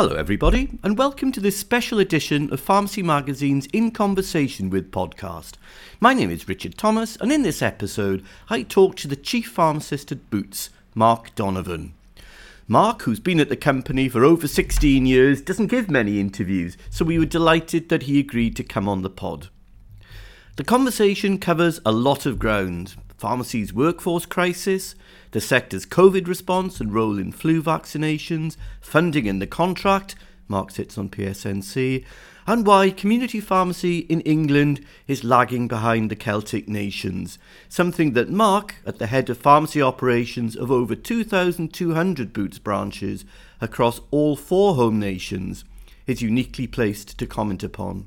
Hello, 0.00 0.14
everybody, 0.14 0.78
and 0.84 0.96
welcome 0.96 1.32
to 1.32 1.40
this 1.40 1.56
special 1.56 1.98
edition 1.98 2.52
of 2.52 2.60
Pharmacy 2.60 3.02
Magazine's 3.02 3.66
In 3.72 3.90
Conversation 3.90 4.70
with 4.70 4.92
podcast. 4.92 5.54
My 5.98 6.14
name 6.14 6.30
is 6.30 6.46
Richard 6.46 6.78
Thomas, 6.78 7.16
and 7.16 7.32
in 7.32 7.42
this 7.42 7.62
episode, 7.62 8.24
I 8.48 8.62
talk 8.62 8.94
to 8.94 9.08
the 9.08 9.16
Chief 9.16 9.48
Pharmacist 9.50 10.12
at 10.12 10.30
Boots, 10.30 10.70
Mark 10.94 11.34
Donovan. 11.34 11.94
Mark, 12.68 13.02
who's 13.02 13.18
been 13.18 13.40
at 13.40 13.48
the 13.48 13.56
company 13.56 14.08
for 14.08 14.24
over 14.24 14.46
16 14.46 15.04
years, 15.04 15.42
doesn't 15.42 15.66
give 15.66 15.90
many 15.90 16.20
interviews, 16.20 16.76
so 16.90 17.04
we 17.04 17.18
were 17.18 17.24
delighted 17.24 17.88
that 17.88 18.04
he 18.04 18.20
agreed 18.20 18.54
to 18.54 18.62
come 18.62 18.88
on 18.88 19.02
the 19.02 19.10
pod. 19.10 19.48
The 20.54 20.62
conversation 20.62 21.38
covers 21.38 21.80
a 21.84 21.90
lot 21.90 22.24
of 22.24 22.38
ground 22.38 22.94
pharmacy's 23.18 23.72
workforce 23.72 24.26
crisis, 24.26 24.94
the 25.32 25.40
sector's 25.40 25.86
COVID 25.86 26.26
response 26.26 26.80
and 26.80 26.92
role 26.92 27.18
in 27.18 27.32
flu 27.32 27.62
vaccinations, 27.62 28.56
funding 28.80 29.26
in 29.26 29.38
the 29.38 29.46
contract, 29.46 30.14
Mark 30.48 30.70
sits 30.70 30.96
on 30.96 31.10
PSNC, 31.10 32.04
and 32.46 32.66
why 32.66 32.88
community 32.88 33.40
pharmacy 33.40 33.98
in 33.98 34.22
England 34.22 34.82
is 35.06 35.22
lagging 35.22 35.68
behind 35.68 36.10
the 36.10 36.16
Celtic 36.16 36.66
nations, 36.66 37.38
something 37.68 38.14
that 38.14 38.30
Mark, 38.30 38.76
at 38.86 38.98
the 38.98 39.08
head 39.08 39.28
of 39.28 39.36
pharmacy 39.36 39.82
operations 39.82 40.56
of 40.56 40.70
over 40.70 40.94
2,200 40.94 42.32
Boots 42.32 42.58
branches 42.58 43.26
across 43.60 44.00
all 44.10 44.34
four 44.34 44.76
home 44.76 44.98
nations, 44.98 45.64
is 46.06 46.22
uniquely 46.22 46.66
placed 46.66 47.18
to 47.18 47.26
comment 47.26 47.62
upon. 47.62 48.06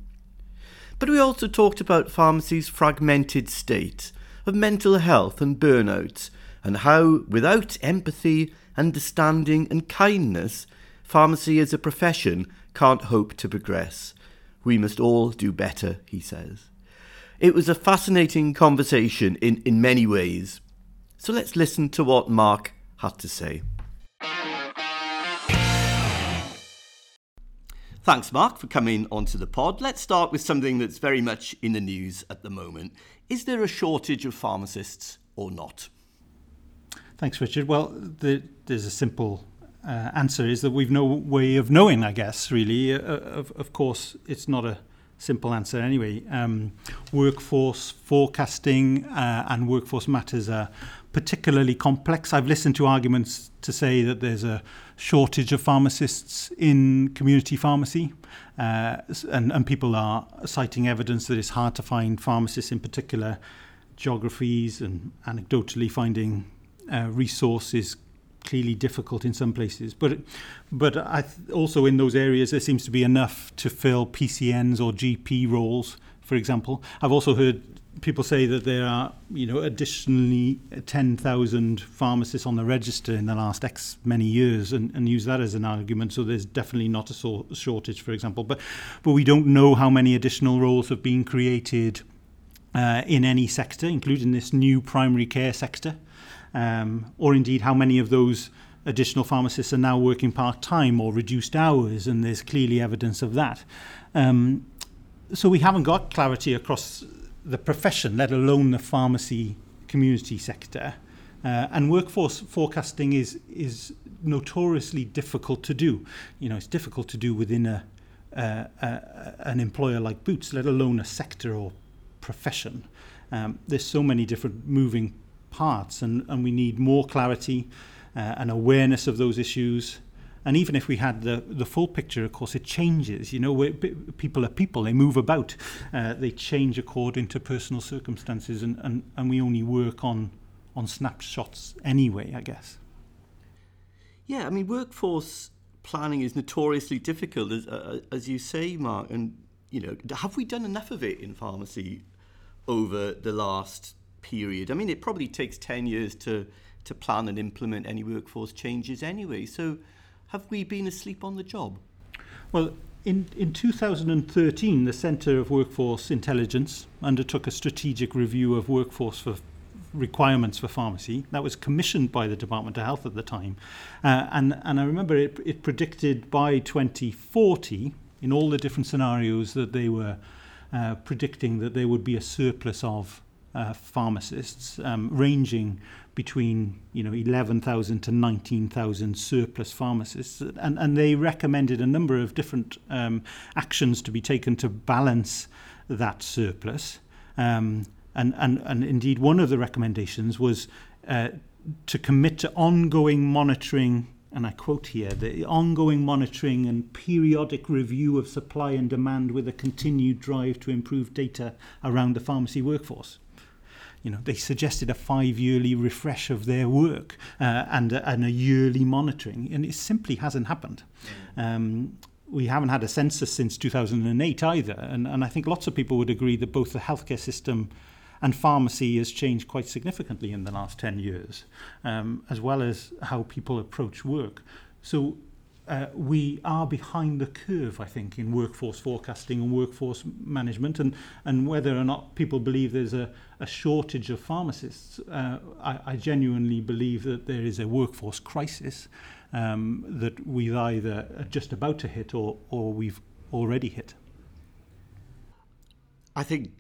But 0.98 1.10
we 1.10 1.20
also 1.20 1.48
talked 1.48 1.80
about 1.80 2.12
pharmacy's 2.12 2.68
fragmented 2.68 3.48
state, 3.48 4.12
of 4.48 4.56
mental 4.56 4.98
health 4.98 5.40
and 5.40 5.60
burnouts, 5.60 6.32
and 6.64 6.78
how, 6.78 7.22
without 7.28 7.78
empathy, 7.82 8.54
understanding, 8.78 9.68
and 9.70 9.90
kindness, 9.90 10.68
pharmacy 11.04 11.60
as 11.60 11.74
a 11.74 11.78
profession 11.78 12.48
can't 12.74 13.06
hope 13.06 13.36
to 13.38 13.50
progress. 13.50 14.14
We 14.64 14.78
must 14.78 15.00
all 15.00 15.32
do 15.32 15.52
better, 15.52 16.00
he 16.06 16.20
says. 16.20 16.70
It 17.40 17.56
was 17.56 17.68
a 17.68 17.76
fascinating 17.76 18.54
conversation 18.54 19.36
in, 19.38 19.62
in 19.66 19.82
many 19.82 20.06
ways. 20.06 20.62
So 21.18 21.34
let's 21.34 21.56
listen 21.56 21.90
to 21.90 22.04
what 22.04 22.30
Mark 22.30 22.74
had 22.98 23.18
to 23.20 23.28
say. 23.28 23.64
Thanks, 28.04 28.32
Mark, 28.32 28.58
for 28.58 28.66
coming 28.66 29.06
onto 29.12 29.38
the 29.38 29.46
pod. 29.46 29.80
Let's 29.80 30.02
start 30.02 30.32
with 30.32 30.42
something 30.42 30.80
that's 30.80 30.98
very 30.98 31.22
much 31.22 31.56
in 31.62 31.74
the 31.74 31.82
news 31.82 32.24
at 32.32 32.42
the 32.42 32.50
moment. 32.50 32.94
Is 33.30 33.46
there 33.46 33.62
a 33.62 33.68
shortage 33.68 34.26
of 34.26 34.34
pharmacists 34.34 35.20
or 35.36 35.52
not? 35.52 35.90
Thanks, 37.22 37.40
Richard. 37.40 37.68
Well, 37.68 37.90
the, 37.94 38.42
there's 38.66 38.88
a 38.88 38.90
simple 38.90 39.46
uh, 39.88 40.10
answer 40.16 40.48
is 40.48 40.62
that 40.62 40.72
we've 40.72 40.90
no 40.90 41.06
way 41.06 41.56
of 41.58 41.70
knowing, 41.70 42.04
I 42.04 42.14
guess, 42.14 42.52
really. 42.52 42.96
Uh, 42.96 43.00
of, 43.00 43.52
of 43.52 43.72
course, 43.74 44.18
it's 44.26 44.48
not 44.48 44.66
a 44.66 44.80
simple 45.20 45.54
answer 45.54 45.80
anyway. 45.80 46.24
Um, 46.32 46.72
workforce 47.12 47.92
forecasting 47.92 49.06
uh, 49.06 49.46
and 49.50 49.68
workforce 49.68 50.08
matters 50.08 50.50
are 50.50 50.70
particularly 51.14 51.76
complex. 51.76 52.34
I've 52.34 52.48
listened 52.48 52.76
to 52.78 52.88
arguments 52.88 53.52
to 53.62 53.72
say 53.72 54.02
that 54.02 54.20
there's 54.20 54.44
a 54.44 54.64
shortage 54.96 55.52
of 55.52 55.62
pharmacists 55.62 56.50
in 56.58 57.10
community 57.14 57.56
pharmacy, 57.56 58.14
uh, 58.58 58.98
and, 59.30 59.52
and 59.52 59.64
people 59.68 59.96
are 59.96 60.26
citing 60.46 60.88
evidence 60.88 61.28
that 61.28 61.38
it's 61.38 61.50
hard 61.50 61.76
to 61.76 61.84
find 61.84 62.20
pharmacists 62.20 62.72
in 62.72 62.80
particular 62.80 63.38
geographies 63.96 64.82
and 64.82 65.12
anecdotally 65.28 65.92
finding 65.92 66.46
uh, 66.92 67.08
resource 67.10 67.74
is 67.74 67.96
clearly 68.44 68.76
difficult 68.76 69.24
in 69.26 69.34
some 69.34 69.54
places. 69.54 69.94
But 69.94 70.20
but 70.72 70.98
I 70.98 71.22
th- 71.22 71.50
also 71.52 71.86
in 71.86 71.98
those 71.98 72.16
areas 72.16 72.52
there 72.52 72.60
seems 72.60 72.84
to 72.86 72.92
be 72.92 73.04
enough 73.04 73.56
to 73.58 73.70
fill 73.70 74.06
PCNs 74.06 74.80
or 74.80 74.92
GP 74.92 75.50
roles, 75.50 75.98
for 76.22 76.36
example. 76.36 76.84
I've 77.02 77.12
also 77.12 77.36
heard 77.36 77.62
people 78.00 78.24
say 78.24 78.46
that 78.46 78.64
there 78.64 78.86
are 78.86 79.14
you 79.30 79.46
know 79.46 79.60
additionally 79.60 80.60
10,000 80.86 81.82
pharmacists 81.82 82.48
on 82.48 82.56
the 82.56 82.64
register 82.64 83.14
in 83.14 83.26
the 83.26 83.36
last 83.36 83.66
X 83.66 83.98
many 84.06 84.26
years 84.26 84.72
and, 84.72 84.96
and 84.96 85.10
use 85.10 85.26
that 85.26 85.42
as 85.42 85.54
an 85.56 85.66
argument 85.66 86.14
so 86.14 86.24
there's 86.24 86.46
definitely 86.46 86.88
not 86.88 87.10
a 87.10 87.14
shortage 87.54 88.02
for 88.02 88.14
example 88.14 88.46
but 88.46 88.60
but 89.04 89.12
we 89.12 89.26
don't 89.26 89.46
know 89.46 89.76
how 89.76 89.90
many 89.90 90.16
additional 90.16 90.60
roles 90.62 90.88
have 90.88 91.04
been 91.04 91.26
created 91.26 92.02
uh, 92.74 93.02
in 93.06 93.26
any 93.26 93.46
sector 93.46 93.86
including 93.86 94.32
this 94.32 94.54
new 94.54 94.80
primary 94.80 95.26
care 95.26 95.52
sector 95.52 95.98
um, 96.54 97.14
or 97.18 97.34
indeed 97.36 97.62
how 97.62 97.74
many 97.74 98.00
of 98.00 98.10
those 98.10 98.50
additional 98.86 99.24
pharmacists 99.24 99.74
are 99.74 99.78
now 99.78 99.98
working 99.98 100.32
part 100.32 100.62
time 100.62 101.00
or 101.00 101.14
reduced 101.14 101.56
hours, 101.56 102.08
and 102.08 102.24
there's 102.24 102.42
clearly 102.42 102.82
evidence 102.82 103.22
of 103.22 103.34
that. 103.34 103.64
Um, 104.16 104.66
so 105.34 105.48
we 105.50 105.60
haven't 105.60 105.84
got 105.84 106.14
clarity 106.14 106.54
across 106.54 107.06
the 107.46 107.58
profession, 107.58 108.18
let 108.18 108.32
alone 108.32 108.72
the 108.72 108.80
pharmacy 108.80 109.56
community 109.88 110.38
sector. 110.38 110.96
Uh, 111.44 111.68
and 111.72 111.90
workforce 111.90 112.40
forecasting 112.40 113.14
is 113.14 113.40
is 113.50 113.94
notoriously 114.24 115.06
difficult 115.06 115.64
to 115.64 115.74
do. 115.74 116.06
You 116.40 116.50
know, 116.50 116.58
it's 116.58 116.68
difficult 116.68 117.08
to 117.10 117.18
do 117.18 117.34
within 117.34 117.66
a, 117.66 117.84
uh, 118.36 118.66
a 118.82 119.34
an 119.40 119.60
employer 119.60 120.00
like 120.00 120.24
Boots, 120.24 120.54
let 120.54 120.66
alone 120.66 121.00
a 121.00 121.06
sector 121.06 121.56
or 121.56 121.72
profession. 122.20 122.88
Um, 123.32 123.60
there's 123.68 123.86
so 123.86 124.04
many 124.04 124.26
different 124.26 124.68
moving 124.68 125.14
parts, 125.52 126.02
and, 126.02 126.26
and 126.28 126.44
we 126.44 126.52
need 126.52 126.80
more 126.80 127.06
clarity 127.06 127.68
uh, 128.16 128.20
and 128.38 128.50
awareness 128.50 129.08
of 129.08 129.18
those 129.18 129.38
issues. 129.38 130.00
And 130.44 130.58
even 130.58 130.76
if 130.76 130.88
we 130.88 130.96
had 130.96 131.22
the, 131.22 131.44
the 131.48 131.66
full 131.66 131.88
picture, 131.88 132.26
of 132.26 132.32
course, 132.32 132.56
it 132.56 132.64
changes. 132.64 133.32
You 133.32 133.40
know, 133.40 133.72
people 134.18 134.44
are 134.44 134.50
people, 134.50 134.84
they 134.84 134.94
move 134.94 135.16
about, 135.16 135.56
uh, 135.94 136.16
they 136.16 136.32
change 136.32 136.80
according 136.80 137.28
to 137.28 137.40
personal 137.40 137.82
circumstances, 137.82 138.64
and, 138.64 138.80
and, 138.80 139.04
and 139.16 139.30
we 139.30 139.40
only 139.40 139.62
work 139.62 140.04
on, 140.04 140.32
on 140.76 140.88
snapshots 140.88 141.76
anyway, 141.86 142.34
I 142.34 142.42
guess. 142.42 142.80
Yeah, 144.26 144.48
I 144.48 144.50
mean, 144.50 144.66
workforce 144.66 145.52
planning 145.84 146.22
is 146.22 146.36
notoriously 146.36 146.98
difficult, 146.98 147.52
as, 147.52 147.68
uh, 147.68 148.00
as 148.12 148.28
you 148.28 148.40
say, 148.40 148.78
Mark. 148.78 149.12
And, 149.12 149.38
you 149.70 149.82
know, 149.82 149.96
have 150.16 150.38
we 150.38 150.46
done 150.46 150.66
enough 150.66 150.90
of 150.90 151.04
it 151.04 151.20
in 151.20 151.36
pharmacy 151.36 152.04
over 152.68 153.12
the 153.12 153.32
last 153.32 153.96
period. 154.22 154.72
I 154.72 154.74
mean, 154.74 154.90
it 154.90 155.02
probably 155.02 155.28
takes 155.28 155.58
10 155.58 155.86
years 155.88 156.16
to, 156.16 156.46
to 156.86 156.96
plan 156.96 157.28
and 157.28 157.38
implement 157.38 157.88
any 157.88 158.04
workforce 158.04 158.52
changes 158.52 159.04
anyway. 159.04 159.46
So 159.46 159.78
have 160.28 160.46
we 160.50 160.64
been 160.64 160.88
asleep 160.88 161.24
on 161.24 161.36
the 161.36 161.44
job? 161.44 161.78
Well, 162.52 162.74
in, 163.04 163.28
in 163.36 163.54
2013, 163.54 164.86
the 164.86 164.94
Centre 164.94 165.40
of 165.40 165.50
Workforce 165.50 166.12
Intelligence 166.12 166.86
undertook 167.02 167.48
a 167.48 167.52
strategic 167.52 168.14
review 168.14 168.56
of 168.56 168.70
workforce 168.70 169.20
for 169.20 169.36
requirements 169.94 170.60
for 170.60 170.68
pharmacy. 170.68 171.26
That 171.32 171.44
was 171.44 171.56
commissioned 171.56 172.12
by 172.12 172.28
the 172.28 172.36
Department 172.36 172.78
of 172.78 172.86
Health 172.86 173.06
at 173.06 173.16
the 173.16 173.24
time. 173.24 173.58
Uh, 174.04 174.28
and, 174.32 174.62
and 174.64 174.80
I 174.80 174.84
remember 174.84 175.16
it, 175.16 175.40
it 175.46 175.64
predicted 175.64 176.30
by 176.30 176.60
2040, 176.60 177.94
in 178.22 178.32
all 178.32 178.50
the 178.50 178.58
different 178.58 178.88
scenarios, 178.88 179.54
that 179.54 179.74
they 179.74 179.90
were 179.90 180.18
uh, 180.72 180.96
predicting 180.96 181.60
that 181.60 181.74
there 181.74 181.88
would 181.88 182.04
be 182.04 182.16
a 182.16 182.22
surplus 182.22 182.84
of 182.84 183.22
uh, 183.54 183.74
pharmacists, 183.74 184.80
um, 184.80 185.10
ranging 185.12 185.80
between 186.16 186.80
you 186.94 187.04
know 187.04 187.14
11,000 187.14 188.00
to 188.04 188.12
19,000 188.12 189.18
surplus 189.18 189.72
pharmacists, 189.72 190.42
and 190.42 190.78
and 190.80 190.98
they 190.98 191.16
recommended 191.16 191.82
a 191.82 191.88
number 191.88 192.18
of 192.20 192.34
different 192.34 192.78
um, 192.90 193.24
actions 193.56 194.02
to 194.02 194.12
be 194.12 194.22
taken 194.22 194.56
to 194.58 194.70
balance 194.70 195.48
that 195.90 196.24
surplus. 196.24 197.00
Um, 197.38 197.86
and, 198.14 198.34
and, 198.38 198.62
and 198.66 198.84
indeed, 198.84 199.20
one 199.20 199.40
of 199.40 199.50
the 199.50 199.58
recommendations 199.58 200.38
was 200.38 200.68
uh, 201.08 201.30
to 201.86 201.98
commit 201.98 202.40
to 202.40 202.52
ongoing 202.56 203.24
monitoring 203.24 204.08
and 204.34 204.48
I 204.48 204.52
quote 204.52 204.88
here, 204.88 205.12
the 205.12 205.44
ongoing 205.44 206.06
monitoring 206.06 206.66
and 206.66 206.92
periodic 206.94 207.68
review 207.68 208.18
of 208.18 208.30
supply 208.30 208.72
and 208.72 208.90
demand 208.90 209.32
with 209.32 209.46
a 209.46 209.52
continued 209.52 210.20
drive 210.20 210.58
to 210.62 210.72
improve 210.72 211.14
data 211.14 211.54
around 211.84 212.14
the 212.14 212.22
pharmacy 212.22 212.62
workforce 212.62 213.20
you 214.04 214.12
know, 214.12 214.20
they 214.24 214.34
suggested 214.34 214.90
a 214.90 214.94
five-yearly 214.94 215.76
refresh 215.76 216.30
of 216.30 216.46
their 216.46 216.68
work 216.68 217.18
uh, 217.40 217.66
and, 217.70 217.94
and 217.94 218.26
a 218.26 218.32
yearly 218.32 218.84
monitoring, 218.84 219.50
and 219.52 219.66
it 219.66 219.74
simply 219.74 220.16
hasn't 220.16 220.48
happened. 220.48 220.84
Um, 221.38 221.98
we 222.28 222.48
haven't 222.48 222.70
had 222.70 222.84
a 222.84 222.88
census 222.88 223.32
since 223.32 223.58
2008 223.58 224.44
either, 224.44 224.74
and, 224.74 225.08
and 225.08 225.24
I 225.24 225.28
think 225.28 225.48
lots 225.48 225.68
of 225.68 225.76
people 225.76 225.98
would 225.98 226.10
agree 226.10 226.38
that 226.38 226.52
both 226.52 226.74
the 226.74 226.80
healthcare 226.80 227.20
system 227.20 227.70
and 228.22 228.36
pharmacy 228.36 228.98
has 228.98 229.12
changed 229.12 229.48
quite 229.48 229.68
significantly 229.68 230.32
in 230.32 230.44
the 230.44 230.52
last 230.52 230.80
10 230.80 231.00
years, 231.00 231.46
um, 231.84 232.24
as 232.30 232.40
well 232.40 232.62
as 232.62 232.94
how 233.04 233.24
people 233.24 233.60
approach 233.60 234.06
work. 234.06 234.44
So 234.82 235.18
uh, 235.72 235.88
we 235.96 236.40
are 236.46 236.68
behind 236.68 237.20
the 237.20 237.26
curve, 237.26 237.80
I 237.80 237.86
think, 237.86 238.20
in 238.20 238.32
workforce 238.32 238.80
forecasting 238.80 239.42
and 239.42 239.52
workforce 239.52 240.04
management, 240.24 240.80
and, 240.80 240.94
and 241.26 241.48
whether 241.48 241.76
or 241.76 241.84
not 241.84 242.14
people 242.14 242.40
believe 242.40 242.72
there's 242.74 242.94
a, 242.94 243.10
a 243.40 243.46
shortage 243.46 244.10
of 244.12 244.20
pharmacists, 244.20 245.00
uh, 245.00 245.40
I, 245.64 245.80
I 245.86 245.96
genuinely 245.96 246.62
believe 246.62 247.04
that 247.04 247.26
there 247.26 247.42
is 247.42 247.60
a 247.60 247.68
workforce 247.68 248.20
crisis. 248.20 248.88
um, 249.34 249.86
that 249.88 250.26
we've 250.28 250.56
either 250.56 251.26
just 251.30 251.54
about 251.54 251.80
to 251.80 251.88
hit 251.88 252.14
or, 252.14 252.38
or 252.50 252.74
we've 252.74 253.02
already 253.32 253.70
hit? 253.70 253.94
I 256.16 256.24
think 256.24 256.52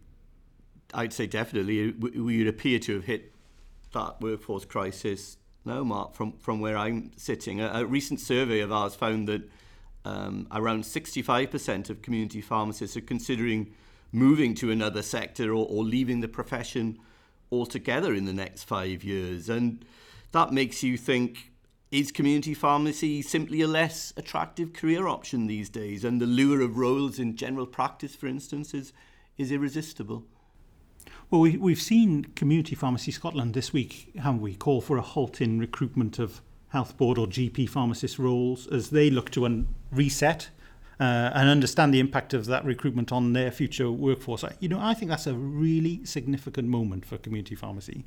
I'd 0.93 1.13
say 1.13 1.27
definitely 1.27 1.91
we 1.91 2.37
would 2.37 2.47
appear 2.47 2.79
to 2.79 2.95
have 2.95 3.05
hit 3.05 3.33
that 3.93 4.21
workforce 4.21 4.65
crisis 4.65 5.37
now, 5.65 5.83
Mark, 5.83 6.15
from, 6.15 6.33
from 6.33 6.59
where 6.59 6.77
I'm 6.77 7.11
sitting. 7.17 7.61
A, 7.61 7.81
a 7.81 7.85
recent 7.85 8.19
survey 8.19 8.61
of 8.61 8.71
ours 8.71 8.95
found 8.95 9.27
that 9.27 9.49
um, 10.05 10.47
around 10.51 10.83
65% 10.83 11.89
of 11.89 12.01
community 12.01 12.41
pharmacists 12.41 12.97
are 12.97 13.01
considering 13.01 13.73
moving 14.11 14.55
to 14.55 14.71
another 14.71 15.01
sector 15.01 15.51
or, 15.51 15.67
or 15.69 15.83
leaving 15.83 16.21
the 16.21 16.27
profession 16.27 16.97
altogether 17.51 18.13
in 18.13 18.25
the 18.25 18.33
next 18.33 18.63
five 18.63 19.03
years. 19.03 19.49
And 19.49 19.85
that 20.31 20.51
makes 20.51 20.81
you 20.83 20.97
think 20.97 21.51
is 21.91 22.09
community 22.09 22.53
pharmacy 22.53 23.21
simply 23.21 23.59
a 23.61 23.67
less 23.67 24.13
attractive 24.15 24.71
career 24.71 25.07
option 25.07 25.47
these 25.47 25.69
days? 25.69 26.05
And 26.05 26.21
the 26.21 26.25
lure 26.25 26.61
of 26.61 26.77
roles 26.77 27.19
in 27.19 27.35
general 27.35 27.65
practice, 27.65 28.15
for 28.15 28.27
instance, 28.27 28.73
is, 28.73 28.93
is 29.37 29.51
irresistible. 29.51 30.23
Well, 31.31 31.39
we, 31.39 31.55
we've 31.55 31.81
seen 31.81 32.25
Community 32.35 32.75
Pharmacy 32.75 33.09
Scotland 33.11 33.53
this 33.53 33.71
week, 33.71 34.11
haven't 34.17 34.41
we, 34.41 34.53
call 34.53 34.81
for 34.81 34.97
a 34.97 35.01
halt 35.01 35.39
in 35.39 35.59
recruitment 35.59 36.19
of 36.19 36.41
health 36.67 36.97
board 36.97 37.17
or 37.17 37.25
GP 37.25 37.69
pharmacist 37.69 38.19
roles 38.19 38.67
as 38.67 38.89
they 38.89 39.09
look 39.09 39.31
to 39.31 39.45
un- 39.45 39.69
reset 39.93 40.49
uh, 40.99 41.31
and 41.33 41.47
understand 41.47 41.93
the 41.93 42.01
impact 42.01 42.33
of 42.33 42.47
that 42.47 42.65
recruitment 42.65 43.13
on 43.13 43.31
their 43.31 43.49
future 43.49 43.89
workforce. 43.89 44.43
You 44.59 44.67
know, 44.67 44.79
I 44.81 44.93
think 44.93 45.09
that's 45.09 45.25
a 45.25 45.33
really 45.33 46.03
significant 46.03 46.67
moment 46.67 47.05
for 47.05 47.17
community 47.17 47.55
pharmacy. 47.55 48.03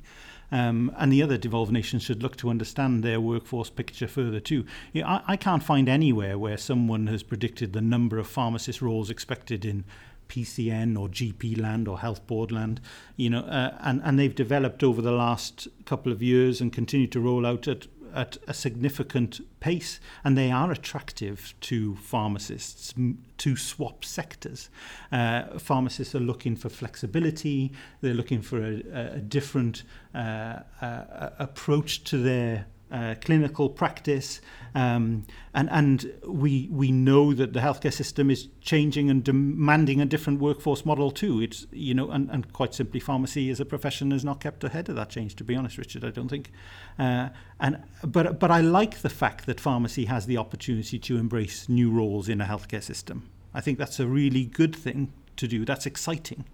Um, 0.51 0.93
and 0.95 1.11
the 1.11 1.23
other 1.23 1.37
devolved 1.37 1.71
nations 1.71 2.03
should 2.03 2.21
look 2.21 2.37
to 2.37 2.49
understand 2.51 3.03
their 3.03 3.19
workforce 3.19 3.71
picture 3.71 4.07
further 4.07 4.39
too. 4.39 4.65
You 4.93 5.01
know, 5.01 5.07
I, 5.07 5.23
I 5.29 5.35
can't 5.35 5.63
find 5.63 5.89
anywhere 5.89 6.37
where 6.37 6.57
someone 6.57 7.07
has 7.07 7.23
predicted 7.23 7.73
the 7.73 7.81
number 7.81 8.19
of 8.19 8.27
pharmacist 8.27 8.83
roles 8.83 9.09
expected 9.09 9.65
in 9.65 9.83
PCN 10.27 10.97
or 10.97 11.07
GP 11.07 11.59
land 11.59 11.87
or 11.87 11.99
health 11.99 12.25
board 12.27 12.51
land, 12.51 12.81
you 13.15 13.29
know, 13.29 13.41
uh, 13.41 13.77
and, 13.81 14.01
and 14.03 14.19
they've 14.19 14.35
developed 14.35 14.83
over 14.83 15.01
the 15.01 15.11
last 15.11 15.67
couple 15.85 16.11
of 16.11 16.21
years 16.21 16.61
and 16.61 16.71
continue 16.73 17.07
to 17.07 17.19
roll 17.19 17.45
out 17.45 17.67
at 17.67 17.87
at 18.15 18.37
a 18.47 18.53
significant 18.53 19.41
pace, 19.59 19.99
and 20.23 20.37
they 20.37 20.49
are 20.49 20.71
attractive 20.71 21.53
to 21.59 21.97
pharmacists 21.97 22.93
to 23.37 23.57
swap 23.57 24.05
sectors. 24.05 24.69
Uh, 25.11 25.59
pharmacists 25.59 26.15
are 26.15 26.21
looking 26.21 26.55
for 26.55 26.69
flexibility, 26.69 27.73
they're 27.99 28.13
looking 28.13 28.41
for 28.41 28.63
a, 28.63 28.81
a 28.93 29.19
different 29.19 29.83
uh, 30.15 30.59
uh, 30.81 31.29
approach 31.37 32.05
to 32.05 32.17
their 32.17 32.65
uh, 32.95 33.13
clinical 33.15 33.67
practice, 33.67 34.39
um, 34.73 35.25
and 35.53 35.69
and 35.69 36.13
we 36.25 36.69
we 36.71 36.93
know 36.93 37.33
that 37.33 37.51
the 37.51 37.59
healthcare 37.59 37.91
system 37.91 38.31
is 38.31 38.47
changing 38.61 39.09
and 39.09 39.21
demanding 39.21 39.99
a 39.99 40.05
different 40.05 40.39
workforce 40.39 40.85
model 40.85 41.11
too. 41.11 41.41
It's 41.41 41.67
you 41.71 41.93
know, 41.93 42.09
and, 42.09 42.29
and 42.31 42.53
quite 42.53 42.73
simply, 42.73 43.01
pharmacy 43.01 43.49
as 43.49 43.59
a 43.59 43.65
profession 43.65 44.11
has 44.11 44.23
not 44.23 44.39
kept 44.39 44.63
ahead 44.63 44.87
of 44.87 44.95
that 44.95 45.09
change. 45.09 45.35
To 45.35 45.43
be 45.43 45.57
honest, 45.57 45.77
Richard, 45.77 46.05
I 46.05 46.09
don't 46.09 46.29
think. 46.29 46.51
Uh, 46.97 47.29
and 47.59 47.83
but 48.01 48.39
but 48.39 48.49
I 48.49 48.61
like 48.61 49.01
the 49.01 49.09
fact 49.09 49.45
that 49.45 49.59
pharmacy 49.59 50.05
has 50.05 50.25
the 50.25 50.37
opportunity 50.37 50.97
to 50.97 51.17
embrace 51.17 51.67
new 51.67 51.91
roles 51.91 52.29
in 52.29 52.39
a 52.39 52.45
healthcare 52.45 52.83
system. 52.83 53.29
I 53.53 53.59
think 53.59 53.77
that's 53.77 53.99
a 53.99 54.07
really 54.07 54.45
good 54.45 54.73
thing 54.73 55.11
to 55.35 55.49
do. 55.49 55.65
That's 55.65 55.85
exciting, 55.85 56.45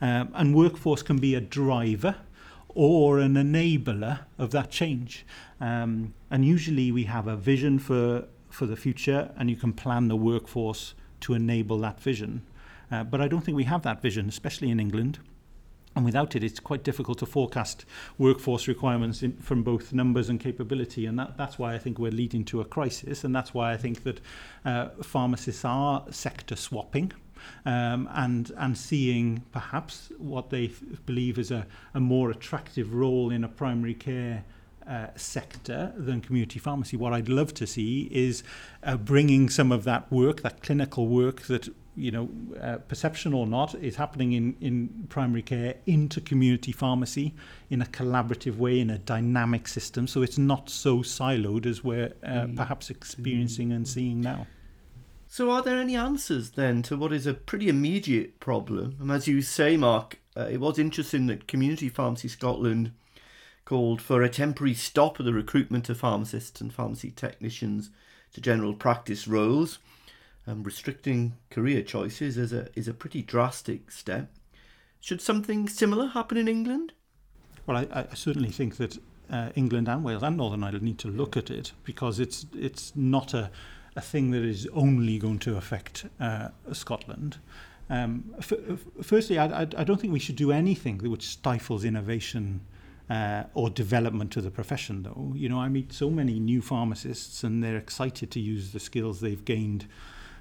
um, 0.00 0.30
and 0.34 0.54
workforce 0.54 1.02
can 1.02 1.18
be 1.18 1.34
a 1.34 1.42
driver 1.42 2.16
or 2.74 3.18
an 3.18 3.34
enabler 3.34 4.20
of 4.38 4.50
that 4.50 4.70
change. 4.70 5.26
Um, 5.60 6.14
and 6.30 6.44
usually 6.44 6.92
we 6.92 7.04
have 7.04 7.26
a 7.26 7.36
vision 7.36 7.78
for, 7.78 8.26
for 8.48 8.66
the 8.66 8.76
future, 8.76 9.30
and 9.36 9.50
you 9.50 9.56
can 9.56 9.72
plan 9.72 10.08
the 10.08 10.16
workforce 10.16 10.94
to 11.20 11.34
enable 11.34 11.78
that 11.78 12.00
vision. 12.00 12.42
Uh, 12.90 13.04
but 13.04 13.20
I 13.20 13.28
don't 13.28 13.42
think 13.42 13.56
we 13.56 13.64
have 13.64 13.82
that 13.82 14.02
vision, 14.02 14.28
especially 14.28 14.70
in 14.70 14.80
England. 14.80 15.18
And 15.96 16.04
without 16.04 16.36
it, 16.36 16.44
it's 16.44 16.60
quite 16.60 16.84
difficult 16.84 17.18
to 17.18 17.26
forecast 17.26 17.84
workforce 18.16 18.68
requirements 18.68 19.22
in, 19.22 19.36
from 19.38 19.62
both 19.64 19.92
numbers 19.92 20.28
and 20.28 20.38
capability. 20.38 21.04
And 21.06 21.18
that, 21.18 21.36
that's 21.36 21.58
why 21.58 21.74
I 21.74 21.78
think 21.78 21.98
we're 21.98 22.12
leading 22.12 22.44
to 22.46 22.60
a 22.60 22.64
crisis. 22.64 23.24
And 23.24 23.34
that's 23.34 23.52
why 23.52 23.72
I 23.72 23.76
think 23.76 24.04
that 24.04 24.20
uh, 24.64 24.88
pharmacists 25.02 25.64
are 25.64 26.04
sector 26.10 26.54
swapping 26.54 27.12
um, 27.64 28.08
and 28.12 28.52
and 28.56 28.76
seeing 28.76 29.42
perhaps 29.52 30.12
what 30.18 30.50
they 30.50 30.70
believe 31.06 31.38
is 31.38 31.50
a, 31.50 31.66
a 31.94 32.00
more 32.00 32.30
attractive 32.30 32.94
role 32.94 33.30
in 33.30 33.44
a 33.44 33.48
primary 33.48 33.94
care 33.94 34.44
uh, 34.88 35.06
sector 35.16 35.92
than 35.96 36.20
community 36.20 36.58
pharmacy. 36.58 36.96
What 36.96 37.12
I'd 37.12 37.28
love 37.28 37.54
to 37.54 37.66
see 37.66 38.08
is 38.10 38.42
uh, 38.82 38.96
bringing 38.96 39.48
some 39.48 39.70
of 39.70 39.84
that 39.84 40.10
work, 40.10 40.42
that 40.42 40.62
clinical 40.62 41.06
work 41.06 41.42
that 41.42 41.68
you 41.96 42.10
know, 42.10 42.28
uh, 42.60 42.78
perception 42.88 43.34
or 43.34 43.46
not, 43.46 43.74
is 43.74 43.96
happening 43.96 44.32
in, 44.32 44.56
in 44.60 45.06
primary 45.08 45.42
care 45.42 45.74
into 45.86 46.20
community 46.20 46.72
pharmacy 46.72 47.34
in 47.68 47.82
a 47.82 47.86
collaborative 47.86 48.56
way, 48.56 48.80
in 48.80 48.90
a 48.90 48.98
dynamic 48.98 49.68
system. 49.68 50.06
So 50.06 50.22
it's 50.22 50.38
not 50.38 50.70
so 50.70 50.98
siloed 50.98 51.66
as 51.66 51.84
we're 51.84 52.12
uh, 52.24 52.28
mm. 52.28 52.56
perhaps 52.56 52.90
experiencing 52.90 53.72
and 53.72 53.86
seeing 53.86 54.20
now. 54.20 54.46
So, 55.32 55.48
are 55.52 55.62
there 55.62 55.78
any 55.78 55.94
answers 55.94 56.50
then 56.50 56.82
to 56.82 56.96
what 56.96 57.12
is 57.12 57.24
a 57.24 57.32
pretty 57.32 57.68
immediate 57.68 58.40
problem? 58.40 58.96
And 58.98 59.12
as 59.12 59.28
you 59.28 59.42
say, 59.42 59.76
Mark, 59.76 60.18
uh, 60.36 60.48
it 60.50 60.58
was 60.58 60.76
interesting 60.76 61.28
that 61.28 61.46
Community 61.46 61.88
Pharmacy 61.88 62.26
Scotland 62.26 62.90
called 63.64 64.02
for 64.02 64.22
a 64.24 64.28
temporary 64.28 64.74
stop 64.74 65.20
of 65.20 65.26
the 65.26 65.32
recruitment 65.32 65.88
of 65.88 65.98
pharmacists 65.98 66.60
and 66.60 66.74
pharmacy 66.74 67.12
technicians 67.12 67.90
to 68.32 68.40
general 68.40 68.74
practice 68.74 69.28
roles. 69.28 69.78
Um, 70.48 70.64
restricting 70.64 71.36
career 71.48 71.82
choices 71.82 72.36
is 72.36 72.52
a 72.52 72.68
is 72.74 72.88
a 72.88 72.92
pretty 72.92 73.22
drastic 73.22 73.92
step. 73.92 74.32
Should 74.98 75.20
something 75.20 75.68
similar 75.68 76.08
happen 76.08 76.38
in 76.38 76.48
England? 76.48 76.92
Well, 77.66 77.76
I, 77.76 78.06
I 78.10 78.14
certainly 78.14 78.50
think 78.50 78.78
that 78.78 78.98
uh, 79.30 79.50
England 79.54 79.88
and 79.88 80.02
Wales 80.02 80.24
and 80.24 80.36
Northern 80.36 80.64
Ireland 80.64 80.82
need 80.82 80.98
to 80.98 81.08
look 81.08 81.36
at 81.36 81.50
it 81.50 81.70
because 81.84 82.18
it's 82.18 82.46
it's 82.52 82.90
not 82.96 83.32
a 83.32 83.52
a 84.00 84.02
thing 84.02 84.30
that 84.30 84.42
is 84.42 84.66
only 84.72 85.18
going 85.18 85.38
to 85.40 85.56
affect 85.56 86.06
uh, 86.18 86.48
Scotland. 86.72 87.36
Um, 87.90 88.10
f- 88.38 88.52
firstly, 89.02 89.36
I, 89.38 89.46
I, 89.62 89.66
I, 89.80 89.84
don't 89.84 90.00
think 90.00 90.12
we 90.12 90.24
should 90.26 90.36
do 90.36 90.52
anything 90.52 90.98
which 90.98 91.26
stifles 91.26 91.84
innovation 91.84 92.60
uh, 93.10 93.42
or 93.54 93.68
development 93.68 94.30
to 94.32 94.40
the 94.40 94.50
profession, 94.50 95.02
though. 95.02 95.32
You 95.36 95.48
know, 95.48 95.58
I 95.58 95.68
meet 95.68 95.92
so 95.92 96.08
many 96.08 96.38
new 96.38 96.62
pharmacists 96.62 97.44
and 97.44 97.62
they're 97.62 97.76
excited 97.76 98.30
to 98.30 98.40
use 98.40 98.72
the 98.72 98.80
skills 98.80 99.20
they've 99.20 99.44
gained 99.44 99.86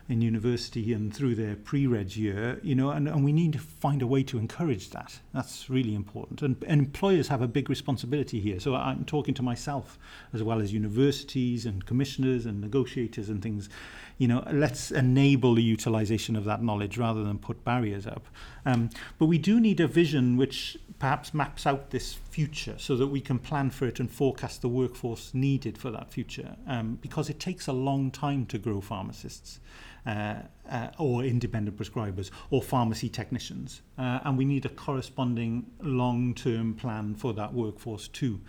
in 0.10 0.22
university 0.22 0.92
and 0.92 1.16
through 1.16 1.36
their 1.36 1.56
pre-reg 1.56 2.16
year, 2.16 2.60
you 2.64 2.74
know, 2.74 2.90
and, 2.90 3.08
and 3.08 3.24
we 3.24 3.32
need 3.32 3.54
to 3.54 3.60
find 3.60 4.02
a 4.02 4.08
way 4.08 4.24
to 4.24 4.40
encourage 4.40 4.90
that. 4.90 5.20
That's 5.36 5.70
really 5.70 5.94
important. 5.94 6.42
And, 6.42 6.56
and 6.68 6.82
employers 6.82 7.28
have 7.28 7.44
a 7.44 7.48
big 7.48 7.70
responsibility 7.70 8.40
here. 8.40 8.60
So 8.60 8.74
I'm 8.74 9.06
talking 9.06 9.36
to 9.36 9.44
myself 9.44 10.00
as 10.34 10.42
well 10.42 10.62
as 10.62 10.74
universities 10.74 11.68
and 11.68 11.86
commissioners 11.86 12.48
and 12.48 12.60
negotiators 12.60 13.30
and 13.30 13.42
things. 13.42 13.70
You 14.18 14.28
know, 14.28 14.44
let's 14.52 14.90
enable 14.90 15.54
the 15.54 15.64
utilization 15.64 16.36
of 16.36 16.44
that 16.46 16.64
knowledge 16.64 16.98
rather 16.98 17.24
than 17.24 17.38
put 17.38 17.64
barriers 17.64 18.08
up. 18.08 18.26
Um, 18.66 18.90
but 19.20 19.28
we 19.28 19.38
do 19.38 19.60
need 19.60 19.80
a 19.80 19.88
vision 19.88 20.38
which 20.38 20.76
perhaps 20.98 21.36
maps 21.36 21.68
out 21.68 21.92
this 21.92 22.14
future 22.30 22.76
so 22.78 22.96
that 22.96 23.08
we 23.08 23.22
can 23.22 23.40
plan 23.40 23.70
for 23.70 23.86
it 23.86 24.00
and 24.00 24.12
forecast 24.12 24.62
the 24.62 24.70
workforce 24.70 25.34
needed 25.34 25.78
for 25.78 25.92
that 25.92 26.12
future 26.12 26.56
um, 26.68 26.98
because 27.02 27.30
it 27.30 27.40
takes 27.40 27.68
a 27.68 27.74
long 27.74 28.12
time 28.12 28.46
to 28.46 28.58
grow 28.58 28.82
pharmacists 28.82 29.60
uh, 30.06 30.36
uh, 30.70 30.88
or 30.98 31.24
independent 31.24 31.78
prescribers 31.78 32.32
or 32.50 32.62
pharmacy 32.62 33.10
technicians. 33.10 33.82
Uh, 33.98 34.20
and 34.24 34.38
we 34.38 34.46
need 34.46 34.66
a 34.66 34.70
corresponding 34.70 35.66
long 35.82 36.34
term 36.34 36.74
plan 36.74 37.14
for 37.16 37.34
that 37.34 37.54
workforce 37.54 38.08
too. 38.08 38.40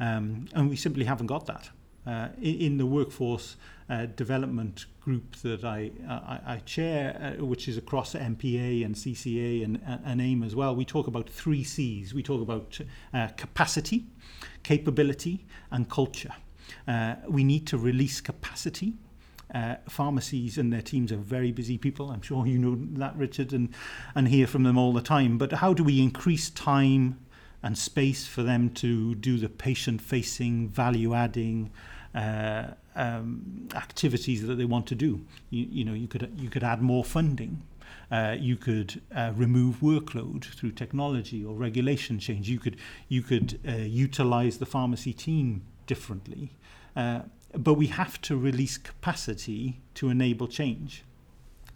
Um, 0.00 0.48
and 0.54 0.68
we 0.68 0.76
simply 0.76 1.04
haven't 1.04 1.26
got 1.26 1.46
that. 1.46 1.70
Uh, 2.06 2.28
in 2.40 2.78
the 2.78 2.86
workforce 2.86 3.56
uh, 3.88 4.06
development 4.06 4.86
group 5.00 5.36
that 5.36 5.64
I, 5.64 5.90
I, 6.08 6.40
I 6.46 6.56
chair, 6.58 7.36
uh, 7.38 7.44
which 7.44 7.68
is 7.68 7.76
across 7.76 8.14
NPA 8.14 8.84
and 8.84 8.94
CCA 8.94 9.64
and, 9.64 9.80
and 10.04 10.20
AIM 10.20 10.42
as 10.42 10.56
well, 10.56 10.74
we 10.74 10.84
talk 10.84 11.06
about 11.06 11.28
three 11.28 11.62
C's. 11.62 12.12
We 12.12 12.22
talk 12.22 12.42
about 12.42 12.78
uh, 13.14 13.28
capacity, 13.36 14.06
capability, 14.62 15.46
and 15.70 15.88
culture. 15.88 16.34
Uh, 16.88 17.16
we 17.28 17.44
need 17.44 17.66
to 17.68 17.78
release 17.78 18.20
capacity 18.20 18.94
uh, 19.54 19.76
pharmacies 19.88 20.58
and 20.58 20.72
their 20.72 20.82
teams 20.82 21.12
are 21.12 21.16
very 21.16 21.52
busy 21.52 21.78
people. 21.78 22.10
I'm 22.10 22.22
sure 22.22 22.46
you 22.46 22.58
know 22.58 22.76
that, 22.98 23.16
Richard, 23.16 23.52
and, 23.52 23.72
and 24.14 24.28
hear 24.28 24.46
from 24.46 24.64
them 24.64 24.76
all 24.76 24.92
the 24.92 25.02
time. 25.02 25.38
But 25.38 25.52
how 25.52 25.72
do 25.72 25.84
we 25.84 26.02
increase 26.02 26.50
time 26.50 27.18
and 27.62 27.76
space 27.78 28.26
for 28.26 28.42
them 28.42 28.70
to 28.70 29.14
do 29.14 29.38
the 29.38 29.48
patient 29.48 30.00
facing, 30.00 30.68
value 30.68 31.14
adding 31.14 31.70
uh, 32.16 32.74
um, 32.96 33.68
activities 33.74 34.46
that 34.46 34.56
they 34.56 34.64
want 34.64 34.86
to 34.86 34.94
do? 34.94 35.20
You, 35.50 35.66
you, 35.70 35.84
know, 35.84 35.92
you 35.92 36.08
could, 36.08 36.32
you 36.36 36.48
could 36.50 36.64
add 36.64 36.82
more 36.82 37.04
funding. 37.04 37.62
Uh, 38.10 38.36
you 38.38 38.56
could 38.56 39.00
uh, 39.14 39.32
remove 39.34 39.76
workload 39.76 40.44
through 40.44 40.70
technology 40.72 41.44
or 41.44 41.54
regulation 41.54 42.18
change. 42.18 42.48
You 42.48 42.58
could 42.58 42.76
you 43.08 43.22
could 43.22 43.58
uh, 43.66 43.72
utilize 43.72 44.58
the 44.58 44.66
pharmacy 44.66 45.12
team 45.12 45.62
differently. 45.86 46.52
Uh, 46.94 47.22
but 47.52 47.74
we 47.74 47.88
have 47.88 48.20
to 48.22 48.36
release 48.36 48.78
capacity 48.78 49.80
to 49.94 50.08
enable 50.08 50.46
change. 50.46 51.02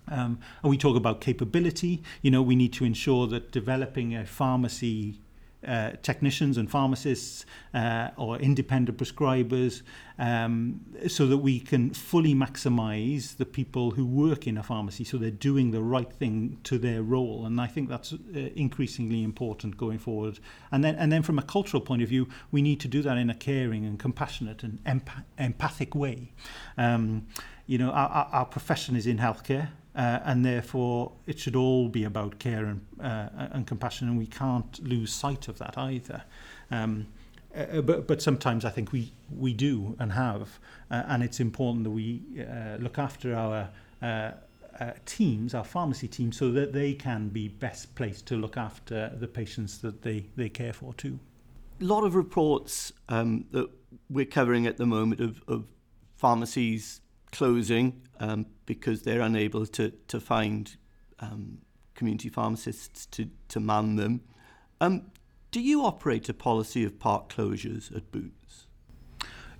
Um, 0.09 0.39
and 0.63 0.71
we 0.71 0.77
talk 0.77 0.97
about 0.97 1.21
capability. 1.21 2.03
You 2.23 2.31
know, 2.31 2.43
we 2.43 2.57
need 2.57 2.73
to 2.75 2.85
ensure 2.85 3.27
that 3.29 3.53
developing 3.53 4.15
a 4.15 4.27
pharmacy 4.27 5.21
uh, 5.67 5.93
technicians 6.03 6.57
and 6.57 6.71
pharmacists 6.71 7.45
uh, 7.75 8.09
or 8.17 8.39
independent 8.39 8.97
prescribers 8.99 9.83
um, 10.19 10.81
so 11.07 11.27
that 11.27 11.39
we 11.39 11.61
can 11.61 11.91
fully 11.91 12.35
maximize 12.35 13.37
the 13.37 13.45
people 13.45 13.91
who 13.93 14.07
work 14.07 14.47
in 14.47 14.57
a 14.57 14.63
pharmacy 14.63 15.05
so 15.05 15.17
they're 15.17 15.31
doing 15.31 15.71
the 15.71 15.83
right 15.83 16.13
thing 16.13 16.59
to 16.65 16.79
their 16.79 17.03
role. 17.03 17.45
And 17.45 17.61
I 17.61 17.67
think 17.67 17.89
that's 17.89 18.13
uh, 18.13 18.17
increasingly 18.55 19.23
important 19.23 19.77
going 19.77 19.99
forward. 19.99 20.39
And 20.73 20.83
then 20.83 20.95
and 20.97 21.13
then 21.13 21.23
from 21.23 21.39
a 21.39 21.43
cultural 21.43 21.81
point 21.81 22.03
of 22.03 22.09
view 22.09 22.29
we 22.51 22.63
need 22.63 22.81
to 22.81 22.89
do 22.89 23.03
that 23.03 23.17
in 23.17 23.31
a 23.31 23.35
caring 23.35 23.85
and 23.85 23.99
compassionate 23.99 24.63
and 24.63 24.83
empath- 24.85 25.25
empathic 25.39 25.95
way. 25.95 26.33
Um, 26.79 27.27
you 27.67 27.79
know 27.79 27.91
our, 27.91 28.29
our 28.33 28.47
profession 28.47 28.97
is 28.97 29.07
in 29.07 29.19
healthcare 29.19 29.69
uh, 29.95 30.21
and 30.25 30.45
therefore 30.45 31.13
it 31.27 31.39
should 31.39 31.57
all 31.57 31.89
be 31.89 32.05
about 32.05 32.39
care 32.39 32.65
and, 32.65 32.87
uh, 33.01 33.29
and 33.53 33.67
compassion, 33.67 34.09
and 34.09 34.19
we 34.19 34.27
can't 34.27 34.83
lose 34.87 35.13
sight 35.13 35.49
of 35.49 35.59
that 35.59 35.77
either. 35.77 36.23
Um, 36.71 37.07
uh, 37.55 37.81
but, 37.81 38.07
but 38.07 38.23
sometimes 38.23 38.65
I 38.65 38.71
think 38.71 38.93
we, 38.93 39.13
we 39.37 39.53
do 39.53 39.97
and 39.99 40.13
have, 40.13 40.61
uh, 40.91 41.03
and 41.07 41.23
it's 41.23 41.41
important 41.41 41.85
that 41.85 41.91
we 41.91 42.23
uh, 42.41 42.77
look 42.77 42.99
after 42.99 43.35
our 43.35 43.69
uh, 44.03 44.31
uh, 44.79 44.93
teams, 45.05 45.55
our 45.55 45.65
pharmacy 45.65 46.07
teams, 46.07 46.37
so 46.37 46.53
that 46.53 46.73
they 46.73 46.95
can 46.95 47.29
be 47.29 47.49
best 47.49 47.95
placed 47.97 48.27
to 48.27 48.37
look 48.37 48.57
after 48.57 49.13
the 49.19 49.27
patients 49.27 49.79
that 49.79 50.03
they, 50.03 50.27
they 50.37 50.49
care 50.49 50.73
for 50.73 50.95
too. 50.95 51.19
A 51.81 51.85
lot 51.85 52.05
of 52.05 52.15
reports 52.15 52.93
um, 53.09 53.47
that 53.51 53.69
we're 54.09 54.27
covering 54.27 54.67
at 54.67 54.77
the 54.77 54.87
moment 54.87 55.21
of, 55.21 55.43
of 55.49 55.65
pharmacies 56.17 57.01
closing 57.33 58.03
um, 58.19 58.47
because 58.67 59.03
they're 59.03 59.21
unable 59.21 59.67
to, 59.67 59.91
to 60.09 60.21
find 60.21 60.77
um, 61.21 61.59
community 61.95 62.29
pharmacists 62.29 63.07
to, 63.07 63.29
to 63.49 63.61
man 63.61 63.97
them. 63.97 64.21
Um, 64.81 65.11
do 65.51 65.61
you 65.61 65.85
operate 65.85 66.29
a 66.29 66.35
policy 66.35 66.85
of 66.85 66.99
part 66.99 67.29
closures 67.29 67.95
at 67.95 68.11
Boots? 68.13 68.67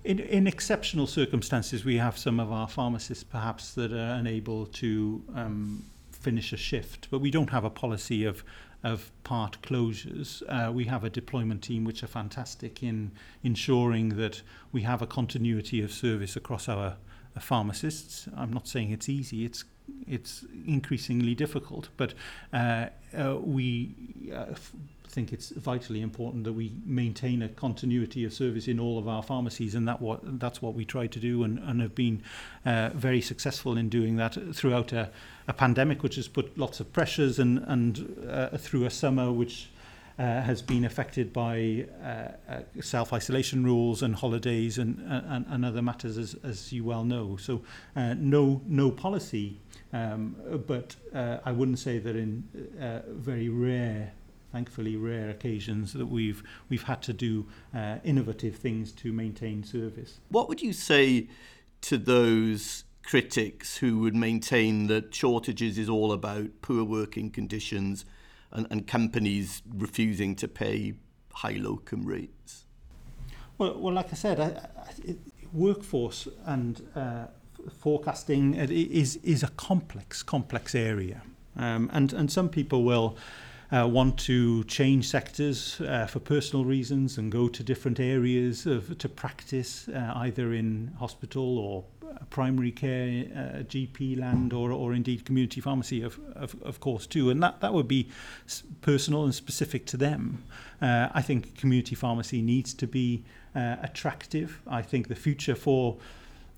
In, 0.03 0.19
in 0.19 0.47
exceptional 0.47 1.05
circumstances, 1.05 1.85
we 1.85 1.97
have 1.97 2.17
some 2.17 2.39
of 2.39 2.51
our 2.51 2.67
pharmacists 2.67 3.23
perhaps 3.23 3.73
that 3.75 3.91
are 3.91 4.15
unable 4.15 4.65
to 4.67 5.23
um, 5.35 5.85
finish 6.11 6.53
a 6.53 6.57
shift, 6.57 7.07
but 7.11 7.19
we 7.19 7.29
don't 7.29 7.49
have 7.51 7.63
a 7.63 7.69
policy 7.69 8.25
of 8.25 8.43
of 8.83 9.11
part 9.23 9.61
closures. 9.61 10.41
Uh, 10.49 10.71
we 10.71 10.85
have 10.85 11.03
a 11.03 11.09
deployment 11.09 11.61
team 11.61 11.83
which 11.83 12.03
are 12.03 12.07
fantastic 12.07 12.81
in 12.81 13.11
ensuring 13.43 14.09
that 14.09 14.41
we 14.71 14.81
have 14.81 15.01
a 15.01 15.07
continuity 15.07 15.81
of 15.83 15.91
service 15.91 16.35
across 16.35 16.67
our 16.67 16.97
pharmacists. 17.39 18.27
I'm 18.35 18.51
not 18.51 18.67
saying 18.67 18.91
it's 18.91 19.09
easy. 19.09 19.45
It's 19.45 19.63
it's 20.07 20.45
increasingly 20.65 21.35
difficult, 21.35 21.89
but 21.97 22.13
uh, 22.53 22.87
uh, 23.17 23.37
we 23.41 23.93
uh, 24.31 24.45
f- 24.51 24.71
think 25.07 25.33
it's 25.33 25.49
vitally 25.49 26.01
important 26.01 26.45
that 26.45 26.53
we 26.53 26.71
maintain 26.85 27.41
a 27.41 27.49
continuity 27.49 28.23
of 28.23 28.33
service 28.33 28.67
in 28.67 28.79
all 28.79 28.97
of 28.97 29.07
our 29.07 29.21
pharmacies, 29.21 29.75
and 29.75 29.87
that 29.87 30.01
what 30.01 30.39
that's 30.39 30.61
what 30.61 30.73
we 30.73 30.85
try 30.85 31.07
to 31.07 31.19
do, 31.19 31.43
and, 31.43 31.59
and 31.59 31.81
have 31.81 31.95
been 31.95 32.23
uh, 32.65 32.89
very 32.93 33.21
successful 33.21 33.77
in 33.77 33.89
doing 33.89 34.15
that 34.15 34.37
throughout 34.53 34.93
a, 34.93 35.09
a 35.47 35.53
pandemic, 35.53 36.03
which 36.03 36.15
has 36.15 36.27
put 36.27 36.57
lots 36.57 36.79
of 36.79 36.91
pressures, 36.93 37.39
and 37.39 37.59
and 37.67 38.25
uh, 38.29 38.57
through 38.57 38.85
a 38.85 38.89
summer 38.89 39.31
which 39.31 39.69
uh, 40.19 40.41
has 40.41 40.61
been 40.61 40.85
affected 40.85 41.33
by 41.33 41.85
uh, 42.03 42.07
uh, 42.51 42.59
self-isolation 42.81 43.63
rules 43.63 44.03
and 44.03 44.15
holidays 44.15 44.77
and, 44.77 44.99
and, 45.07 45.45
and 45.49 45.65
other 45.65 45.81
matters, 45.81 46.17
as, 46.17 46.35
as 46.43 46.71
you 46.71 46.83
well 46.83 47.03
know. 47.03 47.37
So 47.37 47.61
uh, 47.95 48.15
no, 48.17 48.61
no 48.65 48.91
policy, 48.91 49.59
um, 49.93 50.35
but 50.67 50.95
uh, 51.13 51.37
I 51.45 51.51
wouldn't 51.51 51.79
say 51.79 51.99
that 51.99 52.15
in 52.15 52.43
uh, 52.79 53.01
very 53.07 53.49
rare 53.49 54.13
thankfully 54.51 54.97
rare 54.97 55.29
occasions 55.29 55.93
that 55.93 56.05
we've 56.05 56.43
we've 56.69 56.83
had 56.83 57.01
to 57.01 57.13
do 57.13 57.45
uh, 57.73 57.97
innovative 58.03 58.55
things 58.57 58.91
to 58.91 59.13
maintain 59.13 59.63
service. 59.63 60.19
What 60.27 60.49
would 60.49 60.61
you 60.61 60.73
say 60.73 61.29
to 61.83 61.97
those 61.97 62.83
critics 63.03 63.77
who 63.77 63.99
would 63.99 64.15
maintain 64.15 64.87
that 64.87 65.13
shortages 65.15 65.77
is 65.77 65.89
all 65.89 66.11
about 66.11 66.49
poor 66.61 66.83
working 66.83 67.31
conditions 67.31 68.05
and, 68.51 68.67
and 68.69 68.87
companies 68.87 69.61
refusing 69.75 70.35
to 70.35 70.47
pay 70.47 70.93
high 71.33 71.57
locum 71.59 72.05
rates? 72.05 72.65
Well, 73.57 73.77
well 73.79 73.93
like 73.93 74.11
I 74.11 74.15
said, 74.15 74.39
I, 74.39 74.45
I, 74.79 75.15
workforce 75.53 76.27
and 76.45 76.81
uh, 76.95 77.25
forecasting 77.79 78.55
is 78.55 79.17
is 79.17 79.43
a 79.43 79.49
complex 79.49 80.23
complex 80.23 80.75
area, 80.75 81.21
um, 81.57 81.89
and 81.93 82.13
and 82.13 82.31
some 82.31 82.49
people 82.49 82.83
will. 82.83 83.17
Uh, 83.73 83.87
want 83.87 84.19
to 84.19 84.65
change 84.65 85.07
sectors 85.07 85.79
uh, 85.79 86.05
for 86.05 86.19
personal 86.19 86.65
reasons 86.65 87.17
and 87.17 87.31
go 87.31 87.47
to 87.47 87.63
different 87.63 88.01
areas 88.01 88.65
of, 88.65 88.97
to 88.97 89.07
practice, 89.07 89.87
uh, 89.87 90.11
either 90.15 90.51
in 90.51 90.91
hospital 90.99 91.57
or 91.57 91.85
primary 92.29 92.71
care, 92.71 93.25
uh, 93.35 93.63
GP 93.63 94.19
land, 94.19 94.53
or, 94.53 94.71
or 94.71 94.93
indeed 94.93 95.25
community 95.25 95.61
pharmacy, 95.61 96.01
of, 96.01 96.19
of, 96.35 96.55
of 96.63 96.79
course, 96.79 97.05
too. 97.05 97.29
And 97.29 97.41
that, 97.43 97.61
that 97.61 97.73
would 97.73 97.87
be 97.87 98.09
personal 98.81 99.23
and 99.23 99.35
specific 99.35 99.85
to 99.87 99.97
them. 99.97 100.43
Uh, 100.81 101.09
I 101.13 101.21
think 101.21 101.57
community 101.57 101.95
pharmacy 101.95 102.41
needs 102.41 102.73
to 102.75 102.87
be 102.87 103.23
uh, 103.55 103.77
attractive. 103.81 104.61
I 104.67 104.81
think 104.81 105.07
the 105.07 105.15
future 105.15 105.55
for 105.55 105.97